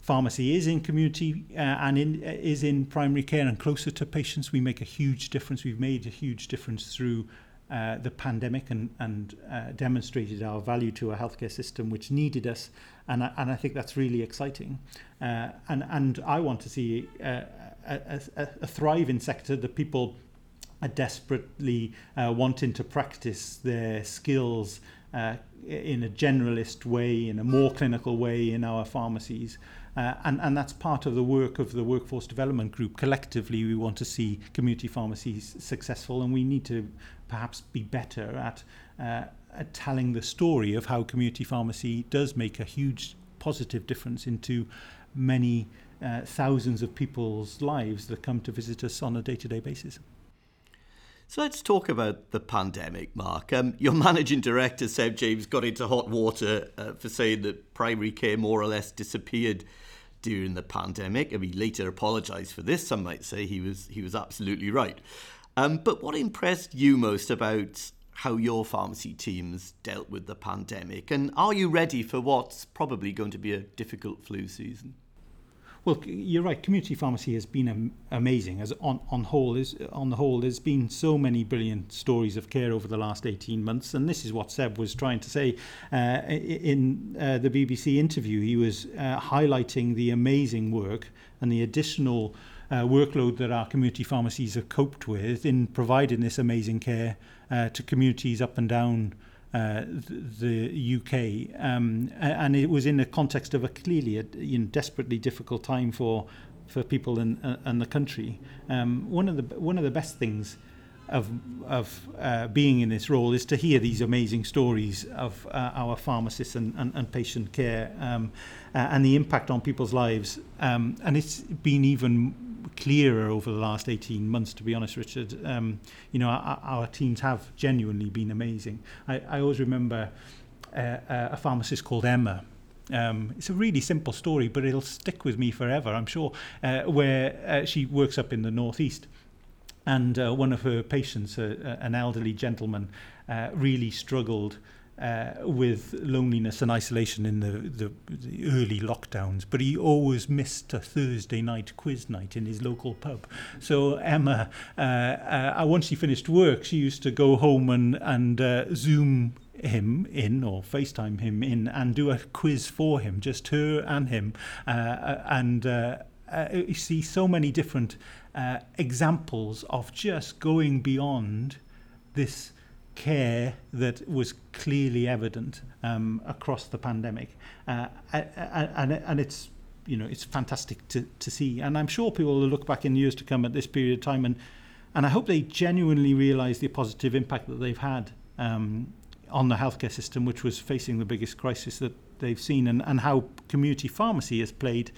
pharmacy 0.03 0.55
is 0.55 0.67
in 0.67 0.81
community 0.81 1.45
uh, 1.55 1.59
and 1.59 1.97
in, 1.97 2.23
uh, 2.25 2.31
is 2.31 2.63
in 2.63 2.85
primary 2.85 3.23
care 3.23 3.47
and 3.47 3.57
closer 3.57 3.89
to 3.89 4.05
patients. 4.05 4.51
We 4.51 4.61
make 4.61 4.81
a 4.81 4.85
huge 4.85 5.29
difference. 5.29 5.63
We've 5.63 5.79
made 5.79 6.05
a 6.05 6.09
huge 6.09 6.49
difference 6.49 6.95
through 6.95 7.27
uh, 7.73 7.97
the 7.97 8.11
pandemic 8.11 8.69
and, 8.69 8.89
and 8.99 9.35
uh, 9.51 9.71
demonstrated 9.75 10.43
our 10.43 10.61
value 10.61 10.91
to 10.91 11.11
a 11.11 11.15
healthcare 11.15 11.51
system 11.51 11.89
which 11.89 12.11
needed 12.11 12.45
us. 12.45 12.69
And 13.07 13.23
I, 13.23 13.31
and 13.35 13.51
I 13.51 13.55
think 13.55 13.73
that's 13.73 13.97
really 13.97 14.21
exciting. 14.21 14.77
Uh, 15.19 15.49
and, 15.69 15.83
and 15.89 16.19
I 16.25 16.39
want 16.39 16.59
to 16.61 16.69
see 16.69 17.09
uh, 17.23 17.41
a, 17.87 18.21
a, 18.37 18.47
a 18.61 18.67
thriving 18.67 19.19
sector 19.19 19.55
that 19.55 19.75
people 19.75 20.15
are 20.83 20.87
desperately 20.87 21.93
uh, 22.15 22.31
wanting 22.37 22.73
to 22.73 22.83
practice 22.83 23.55
their 23.55 24.03
skills 24.03 24.79
in 25.67 26.03
a 26.03 26.09
generalist 26.09 26.85
way, 26.85 27.29
in 27.29 27.39
a 27.39 27.43
more 27.43 27.71
clinical 27.71 28.17
way 28.17 28.51
in 28.51 28.63
our 28.63 28.85
pharmacies. 28.85 29.57
Uh, 29.95 30.15
and, 30.23 30.41
and 30.41 30.57
that's 30.57 30.73
part 30.73 31.05
of 31.05 31.13
the 31.13 31.23
work 31.23 31.59
of 31.59 31.71
the 31.71 31.83
Workforce 31.83 32.25
Development 32.25 32.71
Group. 32.71 32.97
Collectively, 32.97 33.63
we 33.63 33.75
want 33.75 33.95
to 33.97 34.05
see 34.05 34.39
community 34.53 34.87
pharmacies 34.87 35.55
successful, 35.59 36.23
and 36.23 36.33
we 36.33 36.43
need 36.43 36.65
to 36.65 36.87
perhaps 37.33 37.61
be 37.61 37.81
better 37.81 38.37
at, 38.37 38.63
uh, 38.99 39.23
at 39.57 39.73
telling 39.73 40.13
the 40.13 40.21
story 40.21 40.75
of 40.75 40.85
how 40.85 41.01
community 41.01 41.43
pharmacy 41.43 42.05
does 42.11 42.35
make 42.35 42.59
a 42.59 42.63
huge 42.63 43.15
positive 43.39 43.87
difference 43.87 44.27
into 44.27 44.67
many 45.15 45.67
uh, 45.99 46.21
thousands 46.21 46.83
of 46.83 46.93
people's 46.93 47.59
lives 47.59 48.05
that 48.05 48.21
come 48.21 48.39
to 48.39 48.51
visit 48.51 48.83
us 48.83 49.01
on 49.01 49.17
a 49.17 49.21
day 49.23 49.35
to 49.35 49.47
day 49.47 49.59
basis. 49.59 49.97
So 51.27 51.41
let's 51.41 51.63
talk 51.63 51.89
about 51.89 52.29
the 52.29 52.39
pandemic, 52.39 53.15
Mark. 53.15 53.51
Um, 53.51 53.73
your 53.79 53.93
managing 54.07 54.41
director, 54.41 54.87
Seb 54.87 55.15
James, 55.15 55.47
got 55.47 55.65
into 55.65 55.87
hot 55.87 56.11
water 56.11 56.69
uh, 56.77 56.93
for 56.93 57.09
saying 57.09 57.41
that 57.41 57.73
primary 57.73 58.11
care 58.11 58.37
more 58.37 58.61
or 58.61 58.67
less 58.67 58.91
disappeared 58.91 59.65
during 60.21 60.53
the 60.53 60.61
pandemic. 60.61 61.31
And 61.31 61.43
he 61.43 61.51
later 61.51 61.87
apologised 61.87 62.53
for 62.53 62.61
this. 62.61 62.87
Some 62.87 63.01
might 63.01 63.25
say 63.25 63.47
he 63.47 63.59
was 63.59 63.87
he 63.89 64.03
was 64.03 64.13
absolutely 64.13 64.69
right. 64.69 64.99
Um, 65.55 65.77
but 65.77 66.01
what 66.01 66.15
impressed 66.15 66.73
you 66.73 66.97
most 66.97 67.29
about 67.29 67.91
how 68.15 68.37
your 68.37 68.63
pharmacy 68.63 69.13
teams 69.13 69.73
dealt 69.83 70.09
with 70.09 70.25
the 70.25 70.35
pandemic? 70.35 71.11
And 71.11 71.31
are 71.35 71.53
you 71.53 71.69
ready 71.69 72.03
for 72.03 72.19
what's 72.19 72.65
probably 72.65 73.11
going 73.11 73.31
to 73.31 73.37
be 73.37 73.53
a 73.53 73.59
difficult 73.59 74.25
flu 74.25 74.47
season? 74.47 74.95
Well, 75.85 76.01
you're 76.05 76.43
right. 76.43 76.63
Community 76.63 76.95
pharmacy 76.95 77.33
has 77.33 77.45
been 77.45 77.91
amazing. 78.09 78.61
As 78.61 78.71
on 78.79 79.01
on 79.11 79.25
whole 79.25 79.57
is 79.57 79.75
on 79.91 80.09
the 80.09 80.15
whole, 80.15 80.39
there's 80.39 80.59
been 80.59 80.89
so 80.89 81.17
many 81.17 81.43
brilliant 81.43 81.91
stories 81.91 82.37
of 82.37 82.49
care 82.49 82.71
over 82.71 82.87
the 82.87 82.95
last 82.95 83.25
18 83.25 83.61
months, 83.61 83.93
and 83.93 84.07
this 84.07 84.23
is 84.23 84.31
what 84.31 84.49
Seb 84.49 84.77
was 84.77 84.95
trying 84.95 85.19
to 85.19 85.29
say 85.29 85.57
uh, 85.91 86.21
in 86.29 87.17
uh, 87.19 87.37
the 87.37 87.49
BBC 87.49 87.97
interview. 87.97 88.39
He 88.39 88.55
was 88.55 88.87
uh, 88.97 89.19
highlighting 89.19 89.95
the 89.95 90.11
amazing 90.11 90.71
work 90.71 91.09
and 91.41 91.51
the 91.51 91.63
additional 91.63 92.33
uh, 92.73 92.77
workload 92.83 93.37
that 93.37 93.51
our 93.51 93.67
community 93.67 94.03
pharmacies 94.03 94.55
have 94.55 94.67
coped 94.67 95.07
with 95.07 95.45
in 95.45 95.67
providing 95.67 96.21
this 96.21 96.39
amazing 96.39 96.79
care 96.79 97.17
uh, 97.51 97.69
to 97.69 97.83
communities 97.83 98.41
up 98.41 98.57
and 98.57 98.67
down 98.67 99.13
uh, 99.53 99.83
the 99.87 100.99
UK, 100.99 101.55
um, 101.63 102.11
and 102.19 102.55
it 102.55 102.71
was 102.71 102.87
in 102.87 102.97
the 102.97 103.05
context 103.05 103.53
of 103.53 103.63
a 103.63 103.67
clearly 103.67 104.17
a 104.17 104.25
you 104.35 104.57
know, 104.57 104.65
desperately 104.65 105.19
difficult 105.19 105.63
time 105.63 105.91
for 105.91 106.25
for 106.65 106.81
people 106.81 107.19
in 107.19 107.37
uh, 107.45 107.57
in 107.67 107.77
the 107.77 107.85
country. 107.85 108.39
Um, 108.69 109.07
one 109.11 109.29
of 109.29 109.37
the 109.37 109.59
one 109.59 109.77
of 109.77 109.83
the 109.83 109.91
best 109.91 110.17
things 110.17 110.57
of 111.09 111.29
of 111.67 112.09
uh, 112.17 112.47
being 112.47 112.79
in 112.79 112.89
this 112.89 113.07
role 113.07 113.33
is 113.33 113.45
to 113.45 113.55
hear 113.55 113.77
these 113.77 114.01
amazing 114.01 114.45
stories 114.45 115.05
of 115.05 115.45
uh, 115.51 115.71
our 115.75 115.95
pharmacists 115.95 116.55
and, 116.55 116.73
and, 116.75 116.91
and 116.95 117.11
patient 117.11 117.51
care 117.53 117.91
um, 117.99 118.31
uh, 118.73 118.79
and 118.79 119.05
the 119.05 119.15
impact 119.15 119.51
on 119.51 119.61
people's 119.61 119.93
lives. 119.93 120.39
Um, 120.59 120.95
and 121.03 121.15
it's 121.15 121.41
been 121.41 121.85
even 121.85 122.33
clearer 122.75 123.29
over 123.29 123.51
the 123.51 123.57
last 123.57 123.89
18 123.89 124.27
months, 124.27 124.53
to 124.55 124.63
be 124.63 124.73
honest, 124.73 124.97
Richard. 124.97 125.45
Um, 125.45 125.79
you 126.11 126.19
know, 126.19 126.29
our, 126.29 126.59
our 126.63 126.87
teams 126.87 127.19
have 127.21 127.55
genuinely 127.55 128.09
been 128.09 128.31
amazing. 128.31 128.79
I, 129.07 129.21
I 129.29 129.39
always 129.39 129.59
remember 129.59 130.09
uh, 130.75 130.97
a 131.09 131.37
pharmacist 131.37 131.83
called 131.83 132.05
Emma. 132.05 132.43
Um, 132.91 133.33
it's 133.37 133.49
a 133.49 133.53
really 133.53 133.79
simple 133.79 134.13
story, 134.13 134.47
but 134.47 134.65
it'll 134.65 134.81
stick 134.81 135.23
with 135.23 135.37
me 135.37 135.51
forever, 135.51 135.89
I'm 135.89 136.05
sure, 136.05 136.33
uh, 136.63 136.83
where 136.83 137.39
uh, 137.47 137.65
she 137.65 137.85
works 137.85 138.17
up 138.17 138.33
in 138.33 138.41
the 138.41 138.51
northeast. 138.51 139.07
And 139.85 140.17
uh, 140.17 140.33
one 140.33 140.53
of 140.53 140.61
her 140.61 140.81
patients, 140.83 141.37
uh, 141.37 141.77
an 141.79 141.95
elderly 141.95 142.33
gentleman, 142.33 142.89
uh, 143.27 143.49
really 143.53 143.91
struggled 143.91 144.57
uh, 144.99 145.33
with 145.41 145.93
loneliness 146.01 146.61
and 146.61 146.71
isolation 146.71 147.25
in 147.25 147.39
the, 147.39 147.51
the, 147.51 147.91
the 148.09 148.45
early 148.47 148.79
lockdowns, 148.79 149.45
but 149.49 149.61
he 149.61 149.75
always 149.75 150.29
missed 150.29 150.73
a 150.73 150.79
Thursday 150.79 151.41
night 151.41 151.75
quiz 151.77 152.09
night 152.09 152.35
in 152.35 152.45
his 152.45 152.61
local 152.61 152.93
pub. 152.93 153.27
So 153.59 153.95
Emma, 153.95 154.49
uh, 154.77 154.81
uh, 154.81 155.65
once 155.67 155.85
she 155.85 155.95
finished 155.95 156.29
work, 156.29 156.63
she 156.63 156.77
used 156.77 157.03
to 157.03 157.11
go 157.11 157.35
home 157.35 157.69
and, 157.69 157.95
and 158.01 158.39
uh, 158.39 158.73
Zoom 158.75 159.33
him 159.53 160.05
in 160.11 160.43
or 160.43 160.61
FaceTime 160.61 161.21
him 161.21 161.41
in 161.41 161.67
and 161.67 161.95
do 161.95 162.11
a 162.11 162.19
quiz 162.33 162.67
for 162.67 162.99
him, 162.99 163.19
just 163.19 163.47
her 163.49 163.79
and 163.87 164.09
him. 164.09 164.33
Uh, 164.67 164.71
uh 164.71 165.23
and 165.29 165.65
uh, 165.65 165.97
uh, 166.31 166.47
you 166.51 166.73
see 166.73 167.01
so 167.01 167.27
many 167.27 167.51
different 167.51 167.95
uh, 168.35 168.59
examples 168.77 169.63
of 169.69 169.91
just 169.91 170.39
going 170.39 170.81
beyond 170.81 171.57
this 172.15 172.51
care 172.95 173.55
that 173.71 174.07
was 174.07 174.33
clearly 174.51 175.07
evident 175.07 175.61
um, 175.81 176.21
across 176.25 176.65
the 176.65 176.77
pandemic, 176.77 177.37
uh, 177.67 177.87
and, 178.11 178.93
and 178.93 179.19
it's 179.19 179.49
you 179.85 179.97
know 179.97 180.05
it's 180.05 180.23
fantastic 180.23 180.87
to, 180.89 181.07
to 181.19 181.31
see, 181.31 181.59
and 181.59 181.77
I'm 181.77 181.87
sure 181.87 182.11
people 182.11 182.39
will 182.39 182.47
look 182.47 182.65
back 182.65 182.85
in 182.85 182.95
years 182.95 183.15
to 183.15 183.23
come 183.23 183.45
at 183.45 183.53
this 183.53 183.67
period 183.67 183.99
of 183.99 184.03
time, 184.03 184.25
and 184.25 184.35
and 184.95 185.05
I 185.05 185.09
hope 185.09 185.27
they 185.27 185.41
genuinely 185.41 186.13
realise 186.13 186.59
the 186.59 186.67
positive 186.67 187.15
impact 187.15 187.47
that 187.49 187.59
they've 187.59 187.77
had 187.77 188.11
um, 188.37 188.93
on 189.29 189.49
the 189.49 189.55
healthcare 189.55 189.91
system, 189.91 190.25
which 190.25 190.43
was 190.43 190.59
facing 190.59 190.99
the 190.99 191.05
biggest 191.05 191.37
crisis 191.37 191.79
that 191.79 191.93
they've 192.19 192.39
seen, 192.39 192.67
and, 192.67 192.83
and 192.85 192.99
how 192.99 193.25
community 193.49 193.87
pharmacy 193.87 194.39
has 194.39 194.51
played 194.51 194.91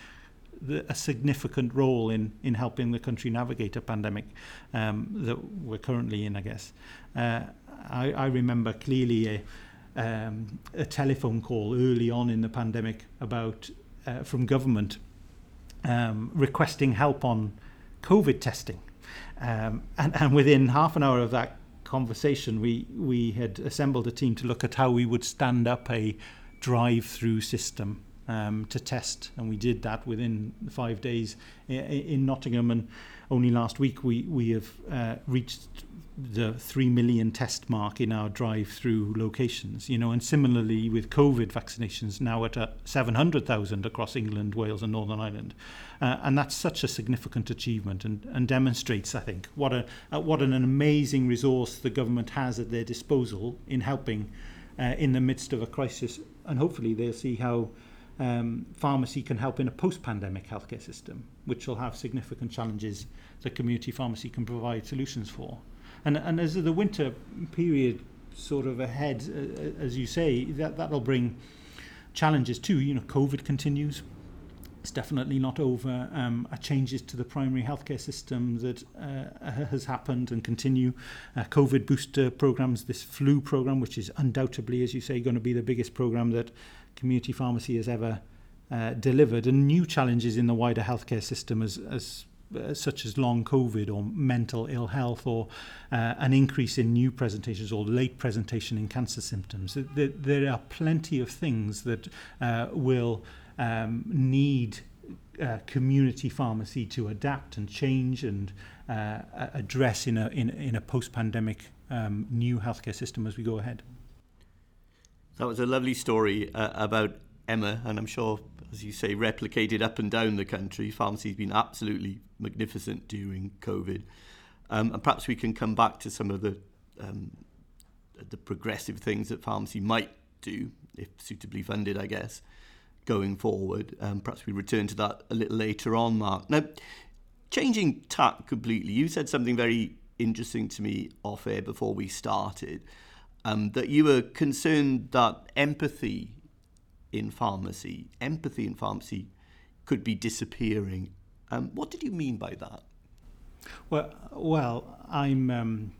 the, 0.61 0.85
a 0.89 0.95
significant 0.95 1.73
role 1.73 2.09
in, 2.09 2.31
in 2.43 2.53
helping 2.53 2.91
the 2.91 2.99
country 2.99 3.29
navigate 3.29 3.75
a 3.75 3.81
pandemic 3.81 4.25
um, 4.73 5.07
that 5.11 5.37
we're 5.63 5.77
currently 5.77 6.25
in, 6.25 6.35
I 6.35 6.41
guess. 6.41 6.73
Uh, 7.15 7.41
I, 7.89 8.11
I 8.11 8.25
remember 8.27 8.73
clearly 8.73 9.43
a, 9.95 10.01
um, 10.01 10.59
a 10.73 10.85
telephone 10.85 11.41
call 11.41 11.73
early 11.73 12.09
on 12.09 12.29
in 12.29 12.41
the 12.41 12.49
pandemic 12.49 13.05
about 13.19 13.69
uh, 14.05 14.23
from 14.23 14.45
government 14.45 14.97
um, 15.83 16.31
requesting 16.33 16.93
help 16.93 17.23
on 17.23 17.53
COVID 18.01 18.39
testing. 18.39 18.79
Um, 19.39 19.83
and, 19.97 20.15
and 20.15 20.33
within 20.33 20.69
half 20.69 20.95
an 20.95 21.03
hour 21.03 21.19
of 21.19 21.31
that 21.31 21.57
conversation, 21.83 22.61
we, 22.61 22.87
we 22.95 23.31
had 23.31 23.59
assembled 23.59 24.07
a 24.07 24.11
team 24.11 24.35
to 24.35 24.47
look 24.47 24.63
at 24.63 24.75
how 24.75 24.91
we 24.91 25.05
would 25.05 25.23
stand 25.23 25.67
up 25.67 25.89
a 25.89 26.15
drive 26.59 27.05
through 27.05 27.41
system 27.41 28.03
um, 28.27 28.65
to 28.65 28.79
test. 28.79 29.31
And 29.37 29.49
we 29.49 29.57
did 29.57 29.81
that 29.83 30.05
within 30.07 30.53
five 30.69 31.01
days 31.01 31.35
in, 31.67 31.83
in 31.85 32.25
Nottingham. 32.25 32.71
And 32.71 32.87
only 33.29 33.51
last 33.51 33.79
week 33.79 34.03
we, 34.03 34.23
we 34.23 34.51
have 34.51 34.69
uh, 34.91 35.15
reached 35.27 35.85
the 36.17 36.53
3 36.53 36.89
million 36.89 37.31
test 37.31 37.69
mark 37.69 37.99
in 37.99 38.11
our 38.11 38.29
drive-through 38.29 39.13
locations 39.17 39.89
you 39.89 39.97
know 39.97 40.11
and 40.11 40.23
similarly 40.23 40.89
with 40.89 41.09
covid 41.09 41.51
vaccinations 41.51 42.21
now 42.21 42.45
at 42.45 42.55
700,000 42.85 43.85
across 43.85 44.15
England 44.15 44.55
Wales 44.55 44.83
and 44.83 44.91
Northern 44.91 45.19
Ireland. 45.19 45.53
Uh, 46.01 46.17
and 46.23 46.37
that's 46.37 46.55
such 46.55 46.83
a 46.83 46.87
significant 46.87 47.49
achievement 47.49 48.05
and, 48.05 48.25
and 48.31 48.47
demonstrates 48.47 49.15
I 49.15 49.19
think 49.19 49.47
what 49.55 49.73
a 49.73 49.85
uh, 50.11 50.19
what 50.19 50.41
an 50.41 50.53
amazing 50.53 51.27
resource 51.27 51.77
the 51.77 51.89
government 51.89 52.31
has 52.31 52.59
at 52.59 52.71
their 52.71 52.83
disposal 52.83 53.57
in 53.67 53.81
helping 53.81 54.31
uh, 54.79 54.95
in 54.97 55.13
the 55.13 55.21
midst 55.21 55.53
of 55.53 55.61
a 55.61 55.67
crisis. 55.67 56.19
And 56.45 56.59
hopefully 56.59 56.93
they'll 56.93 57.13
see 57.13 57.35
how 57.35 57.69
um, 58.19 58.65
pharmacy 58.73 59.21
can 59.21 59.37
help 59.37 59.59
in 59.59 59.67
a 59.67 59.71
post-pandemic 59.71 60.47
healthcare 60.47 60.81
system 60.81 61.25
which 61.45 61.67
will 61.67 61.75
have 61.75 61.95
significant 61.95 62.51
challenges 62.51 63.07
that 63.41 63.55
community 63.55 63.91
pharmacy 63.91 64.29
can 64.29 64.45
provide 64.45 64.85
solutions 64.85 65.29
for 65.29 65.59
and 66.05 66.17
and 66.17 66.39
as 66.39 66.53
the 66.53 66.73
winter 66.73 67.13
period 67.51 67.99
sort 68.33 68.67
of 68.67 68.79
ahead, 68.79 69.23
uh, 69.29 69.83
as 69.83 69.97
you 69.97 70.05
say, 70.05 70.45
that 70.45 70.77
that'll 70.77 71.01
bring 71.01 71.37
challenges 72.13 72.59
too. 72.59 72.79
You 72.79 72.93
know, 72.93 73.01
COVID 73.01 73.43
continues. 73.43 74.03
It's 74.81 74.91
definitely 74.91 75.39
not 75.39 75.59
over. 75.59 76.09
Um, 76.13 76.47
changes 76.61 77.01
to 77.03 77.17
the 77.17 77.23
primary 77.23 77.63
healthcare 77.63 77.99
system 77.99 78.59
that 78.59 78.83
uh, 78.95 79.51
has 79.51 79.85
happened 79.85 80.31
and 80.31 80.43
continue. 80.43 80.93
Uh, 81.35 81.43
COVID 81.45 81.87
booster 81.87 82.29
programs, 82.29 82.83
this 82.83 83.01
flu 83.01 83.41
program, 83.41 83.79
which 83.79 83.97
is 83.97 84.11
undoubtedly, 84.17 84.83
as 84.83 84.93
you 84.93 85.01
say, 85.01 85.19
going 85.19 85.33
to 85.33 85.41
be 85.41 85.53
the 85.53 85.63
biggest 85.63 85.95
program 85.95 86.29
that 86.31 86.51
community 86.95 87.31
pharmacy 87.31 87.77
has 87.77 87.87
ever 87.89 88.21
uh, 88.69 88.91
delivered, 88.93 89.47
and 89.47 89.65
new 89.65 89.87
challenges 89.87 90.37
in 90.37 90.45
the 90.45 90.53
wider 90.53 90.81
healthcare 90.81 91.23
system 91.23 91.63
as, 91.63 91.79
as 91.89 92.25
uh, 92.55 92.73
such 92.73 93.05
as 93.05 93.17
long 93.17 93.43
COVID 93.43 93.93
or 93.93 94.03
mental 94.03 94.67
ill 94.67 94.87
health 94.87 95.25
or 95.25 95.47
uh, 95.91 96.15
an 96.17 96.33
increase 96.33 96.77
in 96.77 96.93
new 96.93 97.11
presentations 97.11 97.71
or 97.71 97.85
late 97.85 98.17
presentation 98.17 98.77
in 98.77 98.87
cancer 98.87 99.21
symptoms. 99.21 99.77
There, 99.95 100.07
there 100.07 100.51
are 100.51 100.61
plenty 100.69 101.19
of 101.19 101.29
things 101.29 101.83
that 101.83 102.07
uh, 102.41 102.67
will 102.71 103.23
um, 103.57 104.03
need 104.07 104.79
uh, 105.41 105.57
community 105.65 106.29
pharmacy 106.29 106.85
to 106.85 107.07
adapt 107.07 107.57
and 107.57 107.69
change 107.69 108.23
and 108.23 108.53
uh, 108.87 109.19
address 109.53 110.07
in 110.07 110.17
a, 110.17 110.27
in, 110.29 110.49
in 110.49 110.75
a 110.75 110.81
post-pandemic 110.81 111.71
um, 111.89 112.27
new 112.29 112.59
healthcare 112.59 112.95
system 112.95 113.27
as 113.27 113.37
we 113.37 113.43
go 113.43 113.59
ahead. 113.59 113.83
That 115.37 115.47
was 115.47 115.59
a 115.59 115.65
lovely 115.65 115.93
story 115.93 116.53
uh, 116.53 116.69
about 116.73 117.15
Emma, 117.47 117.81
and 117.85 117.99
I'm 117.99 118.05
sure, 118.05 118.39
as 118.71 118.83
you 118.83 118.91
say, 118.91 119.15
replicated 119.15 119.81
up 119.81 119.99
and 119.99 120.11
down 120.11 120.35
the 120.35 120.45
country. 120.45 120.91
Pharmacy's 120.91 121.35
been 121.35 121.51
absolutely 121.51 122.19
magnificent 122.39 123.07
during 123.07 123.51
COVID. 123.61 124.03
Um, 124.69 124.91
and 124.93 125.03
perhaps 125.03 125.27
we 125.27 125.35
can 125.35 125.53
come 125.53 125.75
back 125.75 125.99
to 126.01 126.09
some 126.09 126.31
of 126.31 126.41
the 126.41 126.57
um, 126.99 127.31
the 128.29 128.37
progressive 128.37 128.99
things 128.99 129.29
that 129.29 129.43
pharmacy 129.43 129.79
might 129.79 130.09
do, 130.41 130.71
if 130.97 131.09
suitably 131.17 131.61
funded, 131.61 131.97
I 131.97 132.05
guess, 132.05 132.41
going 133.05 133.35
forward. 133.35 133.95
Um, 133.99 134.21
perhaps 134.21 134.45
we 134.45 134.53
return 134.53 134.87
to 134.87 134.95
that 134.95 135.23
a 135.29 135.35
little 135.35 135.57
later 135.57 135.95
on, 135.95 136.17
Mark. 136.17 136.49
Now, 136.49 136.63
changing 137.51 138.05
tack 138.09 138.47
completely, 138.47 138.93
you 138.93 139.07
said 139.07 139.29
something 139.29 139.55
very 139.55 139.97
interesting 140.17 140.69
to 140.69 140.81
me 140.81 141.09
off 141.23 141.45
air 141.45 141.61
before 141.61 141.93
we 141.93 142.07
started. 142.07 142.81
Um, 143.43 143.71
that 143.71 143.89
you 143.89 144.05
were 144.05 144.23
concerned 144.23 145.09
that 145.11 145.51
empathy 145.55 146.31
in 147.17 147.31
pharmacy, 147.31 148.07
empathy 148.21 148.65
in 148.65 148.75
pharmacy, 148.75 149.27
could 149.85 150.03
be 150.03 150.15
disappearing. 150.15 151.11
Um, 151.51 151.71
what 151.73 151.91
did 151.91 152.03
you 152.03 152.11
mean 152.11 152.37
by 152.37 152.55
that? 152.55 152.83
Well, 153.89 154.13
well, 154.31 154.99
I'm. 155.09 155.49
Um, 155.49 155.93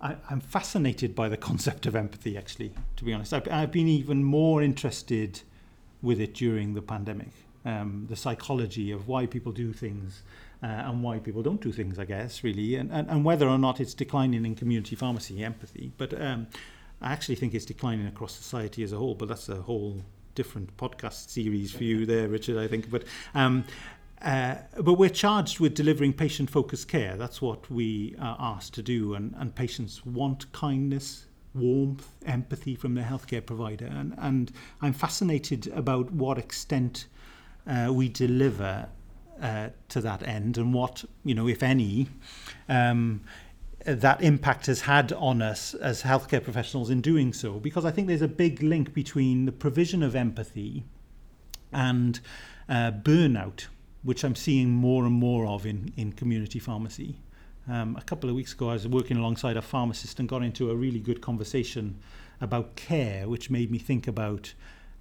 I, 0.00 0.16
I'm 0.28 0.40
fascinated 0.40 1.14
by 1.14 1.28
the 1.28 1.36
concept 1.36 1.86
of 1.86 1.96
empathy. 1.96 2.36
Actually, 2.36 2.72
to 2.96 3.04
be 3.04 3.12
honest, 3.12 3.32
I've, 3.32 3.50
I've 3.50 3.72
been 3.72 3.88
even 3.88 4.22
more 4.24 4.62
interested 4.62 5.40
with 6.02 6.20
it 6.20 6.34
during 6.34 6.74
the 6.74 6.82
pandemic. 6.82 7.30
Um, 7.64 8.06
the 8.10 8.16
psychology 8.16 8.90
of 8.90 9.08
why 9.08 9.24
people 9.24 9.50
do 9.50 9.72
things 9.72 10.22
uh, 10.62 10.66
and 10.66 11.02
why 11.02 11.18
people 11.18 11.42
don't 11.42 11.62
do 11.62 11.72
things, 11.72 11.98
I 11.98 12.04
guess, 12.04 12.44
really, 12.44 12.74
and, 12.76 12.92
and, 12.92 13.08
and 13.08 13.24
whether 13.24 13.48
or 13.48 13.58
not 13.58 13.80
it's 13.80 13.94
declining 13.94 14.44
in 14.44 14.54
community 14.54 14.96
pharmacy 14.96 15.42
empathy. 15.42 15.92
But 15.96 16.20
um, 16.20 16.46
I 17.00 17.12
actually 17.12 17.36
think 17.36 17.54
it's 17.54 17.64
declining 17.64 18.06
across 18.06 18.34
society 18.34 18.82
as 18.82 18.92
a 18.92 18.96
whole, 18.96 19.14
but 19.14 19.28
that's 19.28 19.48
a 19.48 19.62
whole 19.62 20.02
different 20.34 20.76
podcast 20.76 21.28
series 21.30 21.72
for 21.72 21.84
you 21.84 22.06
there, 22.06 22.28
Richard, 22.28 22.58
I 22.58 22.68
think. 22.68 22.90
But 22.90 23.04
um, 23.34 23.64
uh, 24.24 24.56
but 24.80 24.94
we're 24.94 25.10
charged 25.10 25.60
with 25.60 25.74
delivering 25.74 26.12
patient 26.12 26.48
focused 26.48 26.88
care. 26.88 27.16
That's 27.16 27.42
what 27.42 27.70
we 27.70 28.16
are 28.18 28.36
asked 28.40 28.72
to 28.74 28.82
do. 28.82 29.14
And, 29.14 29.34
and 29.36 29.54
patients 29.54 30.04
want 30.06 30.50
kindness, 30.52 31.26
warmth, 31.54 32.08
empathy 32.24 32.74
from 32.74 32.94
their 32.94 33.04
healthcare 33.04 33.44
provider. 33.44 33.84
And, 33.86 34.14
and 34.16 34.50
I'm 34.80 34.94
fascinated 34.94 35.66
about 35.74 36.10
what 36.10 36.38
extent 36.38 37.06
uh, 37.66 37.92
we 37.92 38.08
deliver 38.08 38.88
uh, 39.42 39.68
to 39.90 40.00
that 40.00 40.26
end 40.26 40.56
and 40.56 40.72
what, 40.72 41.04
you 41.22 41.34
know, 41.34 41.46
if 41.46 41.62
any, 41.62 42.08
um, 42.68 43.20
that 43.84 44.22
impact 44.22 44.66
has 44.66 44.82
had 44.82 45.12
on 45.12 45.42
us 45.42 45.74
as 45.74 46.02
healthcare 46.02 46.42
professionals 46.42 46.90
in 46.90 47.00
doing 47.00 47.32
so. 47.32 47.54
Because 47.60 47.84
I 47.84 47.90
think 47.90 48.08
there's 48.08 48.22
a 48.22 48.28
big 48.28 48.62
link 48.62 48.94
between 48.94 49.44
the 49.44 49.52
provision 49.52 50.02
of 50.02 50.16
empathy 50.16 50.84
and 51.72 52.20
uh, 52.68 52.92
burnout, 52.92 53.66
which 54.02 54.24
I'm 54.24 54.34
seeing 54.34 54.70
more 54.70 55.04
and 55.04 55.14
more 55.14 55.46
of 55.46 55.66
in, 55.66 55.92
in 55.96 56.12
community 56.12 56.58
pharmacy. 56.58 57.20
Um, 57.68 57.96
a 57.96 58.02
couple 58.02 58.28
of 58.28 58.36
weeks 58.36 58.52
ago, 58.52 58.70
I 58.70 58.74
was 58.74 58.86
working 58.86 59.16
alongside 59.16 59.56
a 59.56 59.62
pharmacist 59.62 60.20
and 60.20 60.28
got 60.28 60.42
into 60.42 60.70
a 60.70 60.74
really 60.74 61.00
good 61.00 61.20
conversation 61.20 61.98
about 62.40 62.76
care, 62.76 63.28
which 63.28 63.50
made 63.50 63.70
me 63.70 63.78
think 63.78 64.06
about 64.06 64.52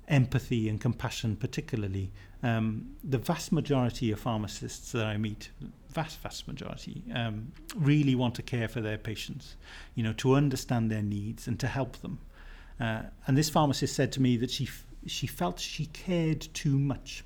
empathy 0.07 0.69
and 0.69 0.79
compassion, 0.79 1.35
particularly. 1.35 2.11
Um, 2.41 2.95
the 3.03 3.17
vast 3.17 3.51
majority 3.51 4.11
of 4.11 4.19
pharmacists 4.19 4.91
that 4.91 5.05
I 5.05 5.17
meet, 5.17 5.49
vast, 5.89 6.19
vast 6.19 6.47
majority, 6.47 7.03
um, 7.13 7.51
really 7.75 8.15
want 8.15 8.35
to 8.35 8.41
care 8.41 8.67
for 8.67 8.81
their 8.81 8.97
patients, 8.97 9.55
you 9.95 10.03
know, 10.03 10.13
to 10.13 10.35
understand 10.35 10.91
their 10.91 11.01
needs 11.01 11.47
and 11.47 11.59
to 11.59 11.67
help 11.67 11.97
them. 11.97 12.19
Uh, 12.79 13.03
and 13.27 13.37
this 13.37 13.49
pharmacist 13.49 13.95
said 13.95 14.11
to 14.13 14.21
me 14.21 14.35
that 14.37 14.51
she 14.51 14.65
f- 14.65 14.85
she 15.05 15.27
felt 15.27 15.59
she 15.59 15.85
cared 15.87 16.41
too 16.53 16.79
much. 16.79 17.23